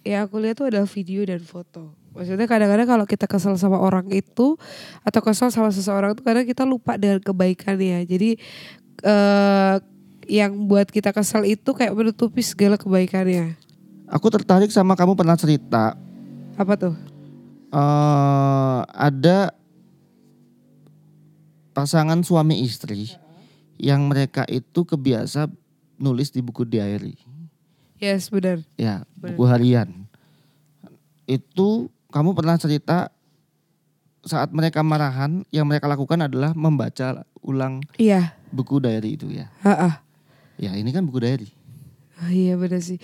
ya 0.00 0.22
aku 0.22 0.38
lihat 0.38 0.56
tuh 0.56 0.70
adalah 0.70 0.86
video 0.86 1.26
dan 1.26 1.42
foto. 1.42 1.92
Maksudnya 2.14 2.46
kadang-kadang 2.46 2.86
kalau 2.86 3.04
kita 3.04 3.26
kesel 3.26 3.58
sama 3.58 3.76
orang 3.76 4.06
itu 4.08 4.54
atau 5.02 5.20
kesel 5.20 5.50
sama 5.50 5.74
seseorang 5.74 6.14
itu 6.14 6.22
kadang 6.22 6.46
kita 6.46 6.62
lupa 6.62 6.94
dengan 6.94 7.18
kebaikannya. 7.18 8.06
Jadi 8.06 8.38
eh 9.02 9.76
yang 10.26 10.66
buat 10.66 10.86
kita 10.86 11.10
kesel 11.10 11.44
itu 11.44 11.70
kayak 11.70 11.92
menutupi 11.92 12.40
segala 12.40 12.74
kebaikannya. 12.74 13.56
Aku 14.06 14.28
tertarik 14.28 14.68
sama 14.68 14.92
kamu 14.92 15.14
pernah 15.14 15.34
cerita 15.34 15.96
Apa 16.54 16.76
tuh? 16.76 16.94
eh 17.70 18.80
ada 18.86 19.50
pasangan 21.72 22.22
suami 22.22 22.62
istri 22.62 23.10
yang 23.74 24.06
mereka 24.06 24.46
itu 24.46 24.86
kebiasa 24.86 25.50
nulis 25.96 26.30
di 26.30 26.38
buku 26.38 26.62
diary. 26.62 27.18
Yes, 27.98 28.30
benar. 28.30 28.62
Ya, 28.76 29.02
buku 29.16 29.42
harian. 29.42 30.06
Itu 31.24 31.90
kamu 32.12 32.36
pernah 32.36 32.54
cerita 32.54 33.10
saat 34.22 34.54
mereka 34.54 34.86
marahan 34.86 35.42
yang 35.50 35.66
mereka 35.66 35.90
lakukan 35.90 36.22
adalah 36.22 36.54
membaca 36.54 37.26
ulang 37.42 37.82
Iya. 37.98 38.38
buku 38.54 38.78
diary 38.78 39.18
itu 39.18 39.28
ya. 39.28 39.50
Ha-ha. 39.66 40.03
Ya, 40.56 40.72
ini 40.74 40.90
kan 40.90 41.02
buku 41.02 41.18
diary. 41.18 41.48
Oh, 42.22 42.30
iya 42.30 42.54
benar 42.54 42.78
sih. 42.78 42.98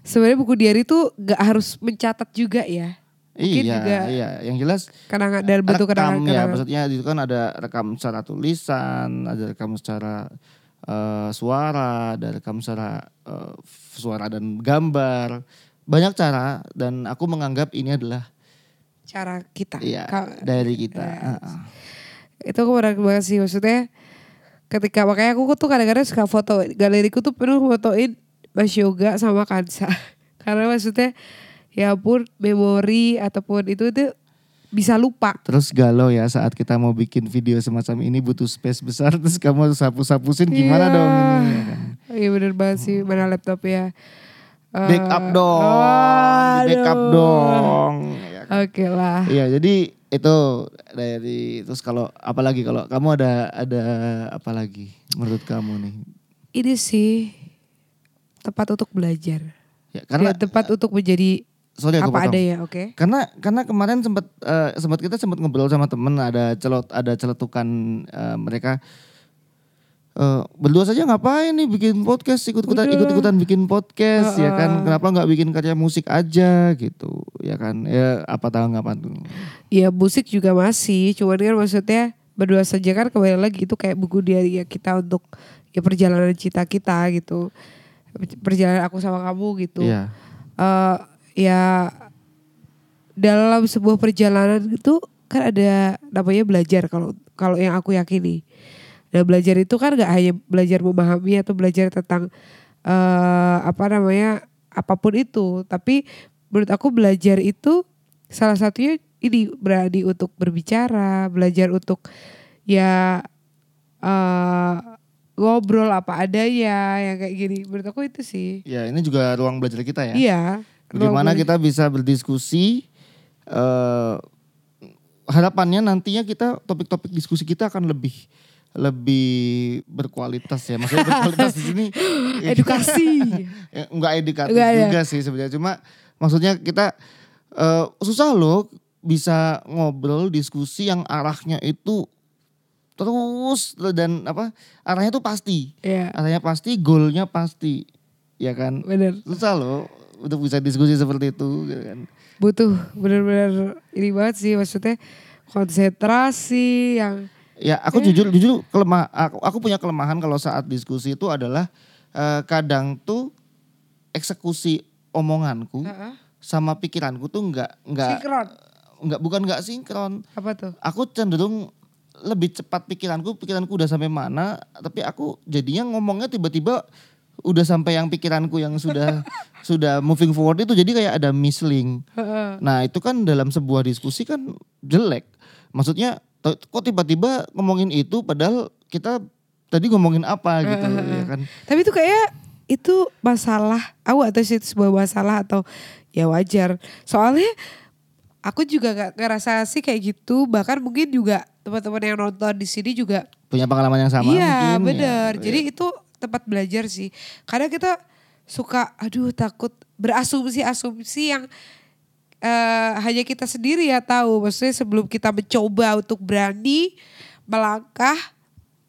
Sebenarnya 0.00 0.38
buku 0.38 0.54
diary 0.54 0.82
tuh 0.82 1.12
gak 1.18 1.36
harus 1.38 1.76
mencatat 1.78 2.30
juga 2.32 2.62
ya. 2.64 2.96
Mungkin 3.36 3.64
iya, 3.68 3.74
juga 3.76 3.96
iya. 4.08 4.28
Yang 4.48 4.56
jelas 4.64 4.80
kenangan 5.12 5.44
dalam 5.44 5.60
bentuk 5.60 5.92
rekam 5.92 5.92
ya 5.92 6.00
kenangan-kenangan. 6.00 6.48
maksudnya 6.48 6.80
itu 6.88 7.04
kan 7.04 7.18
ada 7.20 7.40
rekam 7.60 7.86
secara 7.92 8.18
tulisan 8.24 9.28
ada 9.28 9.42
rekam 9.52 9.70
secara 9.76 10.14
eh, 10.88 11.28
suara 11.36 12.16
ada 12.16 12.28
rekam 12.32 12.64
secara 12.64 13.04
eh, 13.28 13.52
suara 13.92 14.32
dan 14.32 14.56
gambar 14.56 15.44
banyak 15.84 16.16
cara 16.16 16.64
dan 16.72 17.04
aku 17.04 17.28
menganggap 17.28 17.76
ini 17.76 17.92
adalah 17.92 18.24
cara 19.04 19.44
kita. 19.52 19.84
ya 19.84 20.08
Ka- 20.08 20.40
dari 20.40 20.72
kita 20.72 21.04
Yes. 21.04 21.20
Heeh. 21.36 21.58
itu 22.50 22.58
aku 22.58 22.72
pernah 22.72 22.92
banget 22.96 23.24
sih 23.26 23.36
maksudnya 23.36 23.92
ketika 24.66 25.06
makanya 25.06 25.34
aku 25.34 25.54
tuh 25.54 25.66
kadang-kadang 25.66 26.02
suka 26.02 26.26
foto 26.26 26.62
galeriku 26.74 27.22
tuh 27.22 27.30
penuh 27.30 27.62
fotoin 27.62 28.18
Mas 28.50 28.72
Yoga 28.74 29.14
sama 29.16 29.44
Kansa. 29.44 29.86
Karena 30.42 30.66
maksudnya 30.66 31.12
ya 31.70 31.92
pun 31.94 32.24
memori 32.36 33.18
ataupun 33.18 33.68
itu 33.68 33.90
itu 33.90 34.10
bisa 34.70 34.98
lupa. 34.98 35.36
Terus 35.42 35.70
galau 35.70 36.10
ya 36.10 36.26
saat 36.26 36.52
kita 36.52 36.74
mau 36.76 36.90
bikin 36.90 37.24
video 37.26 37.56
semacam 37.60 38.02
ini 38.02 38.18
butuh 38.18 38.44
space 38.44 38.82
besar 38.82 39.14
terus 39.20 39.38
kamu 39.38 39.70
harus 39.70 39.80
hapus-hapusin 39.80 40.50
gimana 40.50 40.90
Iya. 40.90 40.94
dong 40.94 41.10
ini 41.10 41.24
ya 41.24 41.62
kan? 41.64 41.80
iya 42.06 42.28
bener 42.30 42.52
banget 42.54 42.78
sih 42.80 42.96
mana 43.02 43.26
laptop 43.26 43.60
ya 43.62 43.90
Eh, 44.76 44.88
backup 44.92 45.32
dong 45.32 45.62
oh, 45.64 46.58
backup 46.68 47.00
dong 47.08 47.94
ya 48.20 48.42
oke 48.60 48.84
lah. 48.86 49.24
Iya, 49.24 49.44
jadi 49.56 49.95
itu 50.08 50.34
dari 50.90 51.38
terus 51.60 51.80
kalau 51.80 52.06
apalagi 52.14 52.62
kalau 52.62 52.86
kamu 52.86 53.08
ada 53.16 53.32
ada 53.50 53.82
apa 54.30 54.50
lagi 54.50 54.94
menurut 55.12 55.42
kamu 55.42 55.72
nih? 55.80 55.94
ini 56.54 56.74
sih 56.74 57.34
tempat 58.40 58.72
untuk 58.72 58.90
belajar 58.90 59.42
Ya, 59.90 60.04
karena 60.04 60.28
Ya, 60.30 60.36
tempat 60.36 60.68
untuk 60.68 60.92
menjadi 60.92 61.40
sorry 61.72 61.96
aku 61.96 62.12
apa 62.12 62.18
potong. 62.20 62.30
adanya 62.30 62.56
oke 62.60 62.92
Karena 62.92 63.24
karena 63.36 63.64
kemarin 63.64 63.98
sempat 64.00 64.28
eh, 64.38 64.76
sempat 64.76 65.00
kita 65.00 65.16
sempat 65.16 65.40
ngobrol 65.40 65.66
sama 65.66 65.88
temen 65.88 66.12
ada 66.16 66.52
celot 66.54 66.84
ada 66.92 67.12
celetukan 67.12 67.66
eh, 68.04 68.36
mereka 68.36 68.76
eh, 70.16 70.42
berdua 70.56 70.88
saja 70.88 71.04
ngapain 71.04 71.52
nih 71.52 71.68
bikin 71.68 72.02
podcast? 72.02 72.48
Ikut-ikutan 72.48 72.88
ikut-ikutan 72.88 73.36
bikin 73.36 73.68
podcast 73.68 74.40
ya 74.40 74.56
kan? 74.56 74.82
Kenapa 74.82 75.06
nggak 75.12 75.28
bikin 75.28 75.48
karya 75.52 75.76
musik 75.76 76.08
aja 76.08 76.72
gitu 76.74 77.22
ya 77.44 77.60
kan? 77.60 77.84
Ya 77.84 78.24
apa 78.24 78.48
tanggapan? 78.48 78.96
Tuh 78.98 79.12
Ya 79.68 79.92
musik 79.92 80.26
juga 80.26 80.56
masih, 80.56 81.12
cuman 81.14 81.38
kan 81.38 81.54
maksudnya 81.60 82.02
berdua 82.36 82.64
saja 82.64 82.92
kan 82.92 83.08
kembali 83.08 83.40
lagi 83.40 83.64
itu 83.64 83.74
kayak 83.76 83.96
buku 83.96 84.20
diary 84.20 84.60
kita 84.68 85.00
untuk 85.00 85.24
ya 85.72 85.80
perjalanan 85.80 86.32
cinta 86.36 86.64
kita 86.64 87.08
gitu, 87.12 87.52
perjalanan 88.40 88.84
aku 88.84 89.00
sama 89.00 89.24
kamu 89.24 89.68
gitu. 89.68 89.84
Iya. 89.84 90.08
Eh, 90.56 90.96
ya 91.48 91.92
dalam 93.16 93.64
sebuah 93.64 93.96
perjalanan 93.96 94.60
itu 94.68 95.00
kan 95.26 95.50
ada 95.50 95.96
namanya 96.12 96.44
belajar 96.44 96.88
kalau 96.88 97.16
kalau 97.36 97.56
yang 97.60 97.76
aku 97.76 97.96
yakini. 97.96 98.44
Dan 99.14 99.22
belajar 99.24 99.56
itu 99.56 99.74
kan 99.78 99.94
gak 99.94 100.10
hanya 100.10 100.32
belajar 100.50 100.80
memahami 100.82 101.40
atau 101.40 101.54
belajar 101.54 101.88
tentang 101.90 102.28
eh 102.86 103.58
apa 103.66 103.84
namanya 103.90 104.46
apa 104.70 104.94
pun 104.94 105.16
itu, 105.16 105.64
tapi 105.66 106.04
menurut 106.52 106.70
aku 106.70 106.92
belajar 106.92 107.40
itu 107.40 107.82
salah 108.28 108.54
satunya 108.54 109.00
ini 109.18 109.50
berani 109.56 110.04
untuk 110.04 110.30
berbicara, 110.36 111.26
belajar 111.32 111.72
untuk 111.72 112.06
ya 112.68 113.24
eh 114.02 114.76
ngobrol 115.36 115.92
apa 115.92 116.24
adanya 116.24 116.96
yang 117.00 117.16
kayak 117.20 117.34
gini. 117.36 117.58
Menurut 117.68 117.86
aku 117.92 118.08
itu 118.08 118.20
sih. 118.24 118.64
ya 118.64 118.88
ini 118.88 119.00
juga 119.04 119.36
ruang 119.36 119.60
belajar 119.60 119.84
kita 119.84 120.02
ya 120.02 120.14
Iya. 120.16 120.40
Bagaimana 120.86 121.34
kita 121.34 121.58
bisa 121.58 121.84
berdiskusi 121.90 122.86
eh 123.46 124.14
harapannya 125.26 125.82
nantinya 125.82 126.22
kita 126.22 126.62
topik-topik 126.64 127.10
diskusi 127.10 127.42
kita 127.42 127.66
akan 127.66 127.90
lebih 127.90 128.14
lebih 128.76 129.80
berkualitas 129.88 130.60
ya. 130.68 130.76
Maksudnya 130.76 131.04
berkualitas 131.08 131.52
di 131.56 131.62
sini 131.64 131.84
edukasi. 132.52 133.08
ya, 133.76 133.84
enggak 133.88 134.12
edukatif 134.20 134.52
Enggak 134.52 134.70
ya. 134.70 134.80
juga 134.86 135.00
sih 135.08 135.20
sebenarnya. 135.24 135.52
Cuma 135.56 135.72
maksudnya 136.20 136.52
kita 136.60 136.92
eh 137.56 137.84
susah 138.04 138.36
loh 138.36 138.68
bisa 139.00 139.64
ngobrol 139.64 140.28
diskusi 140.28 140.92
yang 140.92 141.06
arahnya 141.08 141.56
itu 141.64 142.04
terus 142.96 143.76
dan 143.92 144.24
apa 144.24 144.52
arahnya 144.84 145.12
tuh 145.12 145.24
pasti. 145.24 145.72
Iya, 145.84 146.12
Arahnya 146.16 146.40
pasti, 146.40 146.76
goalnya 146.80 147.28
pasti. 147.28 147.84
Ya 148.36 148.52
kan? 148.52 148.84
bener. 148.84 149.16
susah 149.24 149.56
loh 149.56 149.88
untuk 150.20 150.44
bisa 150.44 150.60
diskusi 150.60 150.92
seperti 150.92 151.32
itu 151.32 151.64
gitu 151.68 151.80
kan. 151.80 151.98
Butuh 152.36 152.72
bener-bener 152.92 153.80
ini 153.96 154.12
banget 154.12 154.36
sih 154.36 154.52
maksudnya 154.56 155.00
konsentrasi 155.48 157.00
yang 157.00 157.32
Ya 157.56 157.80
aku 157.80 158.04
jujur 158.04 158.28
jujur 158.28 158.60
kelemah 158.68 159.08
aku, 159.08 159.36
aku 159.40 159.56
punya 159.64 159.80
kelemahan 159.80 160.20
kalau 160.20 160.36
saat 160.36 160.68
diskusi 160.68 161.16
itu 161.16 161.26
adalah 161.32 161.72
eh, 162.12 162.40
kadang 162.44 163.00
tuh 163.00 163.32
eksekusi 164.12 164.84
omonganku 165.16 165.84
sama 166.36 166.76
pikiranku 166.76 167.32
tuh 167.32 167.42
nggak 167.48 167.70
nggak 167.88 168.10
sinkron. 168.16 168.46
nggak 169.08 169.20
bukan 169.20 169.40
nggak 169.48 169.60
sinkron. 169.64 170.12
Apa 170.36 170.50
tuh? 170.52 170.72
Aku 170.84 171.08
cenderung 171.08 171.72
lebih 172.24 172.52
cepat 172.52 172.88
pikiranku, 172.88 173.36
pikiranku 173.36 173.76
udah 173.76 173.88
sampai 173.88 174.08
mana, 174.08 174.56
tapi 174.80 175.04
aku 175.04 175.36
jadinya 175.44 175.84
ngomongnya 175.96 176.32
tiba-tiba 176.32 176.84
udah 177.44 177.64
sampai 177.64 178.00
yang 178.00 178.08
pikiranku 178.08 178.56
yang 178.56 178.80
sudah 178.80 179.20
sudah 179.68 180.00
moving 180.00 180.32
forward 180.32 180.56
itu 180.64 180.72
jadi 180.72 180.90
kayak 180.92 181.12
ada 181.20 181.30
mislink. 181.34 182.08
Heeh. 182.16 182.56
Nah 182.64 182.86
itu 182.88 182.96
kan 183.02 183.28
dalam 183.28 183.52
sebuah 183.52 183.84
diskusi 183.84 184.24
kan 184.24 184.56
jelek. 184.80 185.28
Maksudnya 185.76 186.24
kok 186.54 186.82
tiba-tiba 186.84 187.48
ngomongin 187.50 187.90
itu 187.90 188.22
padahal 188.22 188.70
kita 188.86 189.18
tadi 189.66 189.90
ngomongin 189.90 190.22
apa 190.22 190.62
gitu 190.62 190.86
ya 190.86 191.24
kan. 191.26 191.40
Tapi 191.66 191.78
itu 191.82 191.90
kayak 191.90 192.26
itu 192.66 192.94
masalah, 193.22 193.94
aku 194.02 194.26
atau 194.26 194.40
itu 194.42 194.62
sebuah 194.62 194.90
masalah 194.90 195.42
atau 195.42 195.62
ya 196.10 196.26
wajar. 196.30 196.78
Soalnya 197.06 197.46
aku 198.42 198.62
juga 198.66 198.94
gak 198.94 199.18
ngerasa 199.18 199.62
sih 199.66 199.82
kayak 199.82 200.14
gitu. 200.14 200.46
Bahkan 200.46 200.78
mungkin 200.82 201.10
juga 201.10 201.46
teman-teman 201.66 202.02
yang 202.02 202.18
nonton 202.18 202.54
di 202.54 202.66
sini 202.66 202.94
juga 202.94 203.26
Punya 203.46 203.66
pengalaman 203.70 204.06
yang 204.06 204.10
sama 204.10 204.26
iya 204.34 204.74
mungkin. 204.78 204.98
bener. 204.98 205.38
ya. 205.38 205.42
Jadi 205.42 205.58
itu 205.70 205.86
tempat 206.18 206.42
belajar 206.46 206.86
sih. 206.90 207.14
Kadang 207.46 207.70
kita 207.70 207.98
suka 208.46 208.94
aduh 208.98 209.30
takut 209.34 209.70
berasumsi-asumsi 209.98 211.34
yang 211.34 211.46
eh, 212.40 212.92
hanya 213.00 213.22
kita 213.22 213.44
sendiri 213.48 213.88
ya 213.88 214.02
tahu. 214.02 214.44
Maksudnya 214.44 214.74
sebelum 214.74 215.04
kita 215.06 215.32
mencoba 215.32 216.00
untuk 216.00 216.20
berani 216.20 216.94
melangkah 217.46 218.18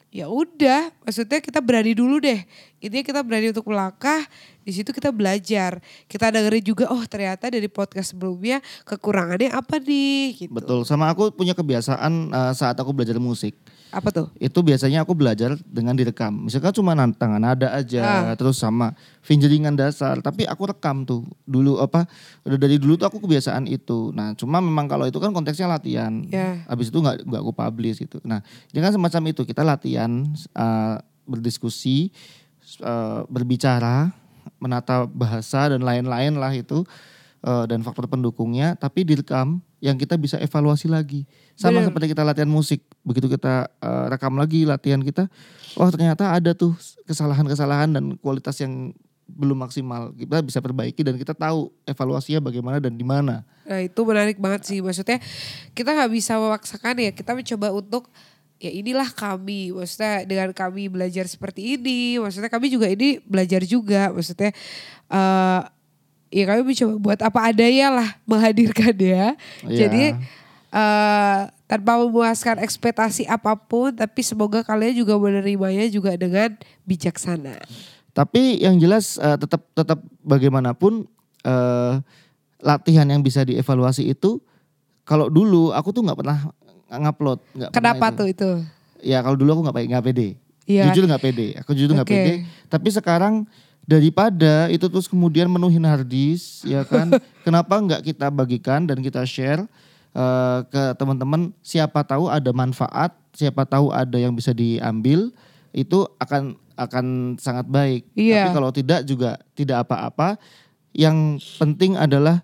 ya 0.08 0.32
udah 0.32 0.90
maksudnya 1.06 1.38
kita 1.44 1.62
berani 1.62 1.94
dulu 1.94 2.18
deh 2.18 2.42
intinya 2.82 3.06
kita 3.06 3.22
berani 3.22 3.54
untuk 3.54 3.70
melangkah 3.70 4.24
di 4.68 4.76
situ 4.76 4.92
kita 4.92 5.16
belajar. 5.16 5.80
Kita 6.12 6.28
dengerin 6.28 6.60
juga 6.60 6.92
oh 6.92 7.00
ternyata 7.08 7.48
dari 7.48 7.72
podcast 7.72 8.12
sebelumnya 8.12 8.60
kekurangannya 8.84 9.56
apa 9.56 9.80
nih 9.80 10.44
gitu. 10.44 10.52
Betul. 10.52 10.84
Sama 10.84 11.08
aku 11.08 11.32
punya 11.32 11.56
kebiasaan 11.56 12.36
eh, 12.36 12.52
saat 12.52 12.76
aku 12.76 12.92
belajar 12.92 13.16
musik. 13.16 13.56
Apa 13.92 14.12
tuh? 14.12 14.28
Itu 14.38 14.60
biasanya 14.64 15.08
aku 15.08 15.16
belajar 15.16 15.56
dengan 15.64 15.96
direkam. 15.96 16.48
Misalkan 16.48 16.76
cuma 16.76 16.92
tangan 16.94 17.40
nada 17.40 17.72
aja, 17.72 18.36
terus 18.36 18.60
sama 18.60 18.92
fingeringan 19.24 19.76
dasar. 19.80 20.20
Tapi 20.20 20.44
aku 20.44 20.68
rekam 20.70 21.08
tuh 21.08 21.24
dulu 21.48 21.80
apa? 21.80 22.04
Udah 22.44 22.60
dari 22.60 22.76
dulu 22.76 23.00
tuh 23.00 23.08
aku 23.08 23.24
kebiasaan 23.24 23.66
itu. 23.72 24.12
Nah, 24.12 24.36
cuma 24.36 24.60
memang 24.60 24.92
kalau 24.92 25.08
itu 25.08 25.18
kan 25.18 25.32
konteksnya 25.32 25.72
latihan. 25.72 26.24
Ya. 26.28 26.64
Habis 26.68 26.92
itu 26.92 27.00
nggak 27.00 27.24
nggak 27.24 27.42
aku 27.42 27.54
publish 27.56 28.04
gitu. 28.04 28.20
Nah, 28.28 28.44
ini 28.76 28.80
kan 28.84 28.92
semacam 28.92 29.22
itu 29.32 29.42
kita 29.48 29.64
latihan 29.64 30.12
eh, 30.36 30.96
berdiskusi, 31.24 32.12
eh, 32.84 33.22
berbicara, 33.32 34.12
menata 34.60 35.06
bahasa 35.08 35.72
dan 35.72 35.86
lain-lain 35.86 36.36
lah 36.36 36.52
itu 36.52 36.84
eh, 37.48 37.66
dan 37.72 37.80
faktor 37.88 38.12
pendukungnya. 38.12 38.76
Tapi 38.76 39.08
direkam 39.08 39.64
yang 39.80 39.96
kita 39.96 40.20
bisa 40.20 40.36
evaluasi 40.44 40.92
lagi. 40.92 41.24
Sama 41.56 41.80
Bener. 41.80 41.94
seperti 41.94 42.06
kita 42.12 42.28
latihan 42.28 42.52
musik. 42.52 42.84
Begitu 43.08 43.32
kita 43.32 43.72
eh, 43.80 44.06
rekam 44.12 44.36
lagi 44.36 44.68
latihan 44.68 45.00
kita, 45.00 45.32
oh 45.80 45.88
ternyata 45.88 46.36
ada 46.36 46.52
tuh 46.52 46.76
kesalahan-kesalahan 47.08 47.96
dan 47.96 48.20
kualitas 48.20 48.60
yang 48.60 48.92
belum 49.28 49.68
maksimal. 49.68 50.16
Kita 50.16 50.40
bisa 50.40 50.60
perbaiki 50.64 51.04
dan 51.04 51.20
kita 51.20 51.36
tahu 51.36 51.70
evaluasinya 51.84 52.48
bagaimana 52.48 52.80
dan 52.80 52.96
di 52.96 53.04
mana. 53.04 53.44
Nah 53.68 53.80
itu 53.84 54.02
menarik 54.08 54.40
banget 54.40 54.64
sih. 54.64 54.80
Maksudnya 54.80 55.20
kita 55.76 55.94
nggak 55.94 56.12
bisa 56.12 56.40
memaksakan 56.40 56.96
ya. 57.04 57.12
Kita 57.12 57.36
mencoba 57.36 57.76
untuk 57.76 58.10
ya 58.58 58.72
inilah 58.72 59.12
kami. 59.12 59.76
Maksudnya 59.76 60.24
dengan 60.24 60.50
kami 60.56 60.88
belajar 60.88 61.28
seperti 61.28 61.78
ini. 61.78 62.18
Maksudnya 62.18 62.48
kami 62.48 62.72
juga 62.72 62.88
ini 62.88 63.20
belajar 63.28 63.62
juga. 63.68 64.10
Maksudnya 64.16 64.56
eh 65.12 65.62
ya 66.32 66.44
kami 66.48 66.62
mencoba 66.64 66.94
buat 67.00 67.20
apa 67.24 67.40
adanya 67.52 67.88
lah 67.92 68.10
menghadirkan 68.28 68.96
ya. 68.96 69.36
Iya. 69.66 69.88
Jadi 69.88 70.04
eh 70.68 71.40
tanpa 71.68 72.00
memuaskan 72.00 72.64
ekspektasi 72.64 73.28
apa 73.28 73.56
pun. 73.60 73.92
Tapi 73.96 74.22
semoga 74.24 74.64
kalian 74.64 74.96
juga 74.96 75.20
menerimanya 75.20 75.88
juga 75.92 76.16
dengan 76.16 76.56
bijaksana. 76.88 77.60
Tapi 78.16 78.64
yang 78.64 78.80
jelas 78.82 79.20
eh, 79.22 79.38
tetap 79.38 79.62
tetap 79.76 80.00
bagaimanapun 80.26 81.06
eh, 81.46 81.94
latihan 82.64 83.06
yang 83.06 83.22
bisa 83.22 83.46
dievaluasi 83.46 84.10
itu 84.10 84.42
kalau 85.06 85.30
dulu 85.30 85.72
aku 85.72 85.94
tuh 85.94 86.02
nggak 86.04 86.20
pernah 86.20 86.40
ngupload. 86.90 87.40
pernah 87.54 87.72
Kenapa 87.72 88.06
itu. 88.12 88.18
tuh 88.18 88.28
itu? 88.28 88.50
Ya 89.06 89.22
kalau 89.22 89.38
dulu 89.38 89.60
aku 89.60 89.62
nggak 89.70 89.76
nggak 89.94 90.06
pede. 90.10 90.28
Iya. 90.68 90.92
Jujur 90.92 91.08
nggak 91.08 91.24
pede. 91.24 91.48
Aku 91.64 91.72
jujur 91.72 91.94
nggak 91.96 92.10
Oke. 92.10 92.16
pede. 92.16 92.34
Tapi 92.68 92.90
sekarang 92.92 93.48
daripada 93.88 94.68
itu 94.68 94.84
terus 94.92 95.08
kemudian 95.08 95.48
menuhin 95.48 95.82
harddisk, 95.88 96.68
ya 96.68 96.84
kan? 96.84 97.10
kenapa 97.48 97.80
nggak 97.80 98.04
kita 98.04 98.28
bagikan 98.28 98.84
dan 98.84 99.00
kita 99.00 99.24
share 99.24 99.64
eh, 100.12 100.60
ke 100.68 100.84
teman-teman? 101.00 101.56
Siapa 101.64 102.04
tahu 102.04 102.28
ada 102.28 102.52
manfaat, 102.52 103.16
siapa 103.32 103.64
tahu 103.64 103.90
ada 103.96 104.20
yang 104.20 104.36
bisa 104.36 104.52
diambil, 104.52 105.32
itu 105.72 106.04
akan 106.20 106.60
akan 106.78 107.36
sangat 107.42 107.66
baik. 107.66 108.06
Iya. 108.14 108.46
Tapi 108.46 108.50
kalau 108.54 108.70
tidak 108.70 109.02
juga 109.08 109.42
tidak 109.58 109.88
apa-apa. 109.88 110.38
Yang 110.94 111.42
penting 111.58 111.94
adalah 111.98 112.42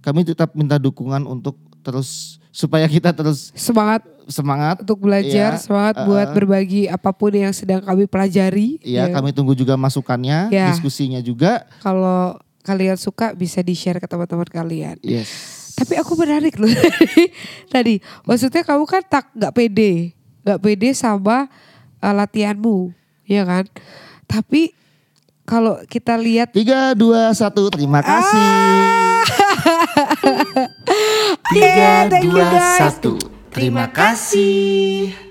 kami 0.00 0.24
tetap 0.24 0.56
minta 0.56 0.80
dukungan 0.80 1.28
untuk 1.28 1.60
terus 1.84 2.39
supaya 2.50 2.86
kita 2.90 3.14
terus 3.14 3.54
semangat 3.54 4.02
semangat 4.30 4.82
untuk 4.86 5.10
belajar, 5.10 5.58
ya, 5.58 5.58
semangat 5.58 5.94
uh, 5.98 6.06
buat 6.06 6.28
eh. 6.30 6.34
berbagi 6.34 6.82
apa 6.86 7.10
pun 7.10 7.34
yang 7.34 7.50
sedang 7.50 7.82
kami 7.82 8.06
pelajari. 8.06 8.78
ya, 8.82 9.10
ya. 9.10 9.14
kami 9.14 9.34
tunggu 9.34 9.58
juga 9.58 9.74
masukannya, 9.74 10.50
ya. 10.54 10.70
diskusinya 10.70 11.18
juga. 11.18 11.66
Kalau 11.82 12.38
kalian 12.62 12.94
suka 12.94 13.34
bisa 13.34 13.58
di-share 13.60 13.98
ke 13.98 14.06
teman-teman 14.06 14.46
kalian. 14.46 14.96
Yes. 15.02 15.58
Tapi 15.74 15.98
aku 15.98 16.14
menarik 16.14 16.54
loh 16.60 16.70
tadi. 17.74 17.98
Maksudnya 18.22 18.62
kamu 18.62 18.84
kan 18.86 19.02
tak 19.02 19.32
nggak 19.34 19.54
pede, 19.54 20.14
nggak 20.46 20.60
pede 20.62 20.88
sama 20.94 21.50
uh, 21.98 22.14
latihanmu, 22.14 22.94
ya 23.26 23.42
kan? 23.42 23.64
Tapi 24.30 24.76
kalau 25.42 25.82
kita 25.90 26.14
lihat 26.14 26.54
tiga 26.54 26.94
dua 26.94 27.34
satu 27.34 27.66
terima 27.74 27.98
kasih. 28.04 28.38
Ah. 28.38 29.26
3, 31.50 32.22
2, 32.30 32.30
1. 32.78 33.18
Terima 33.50 33.90
kasih. 33.90 35.29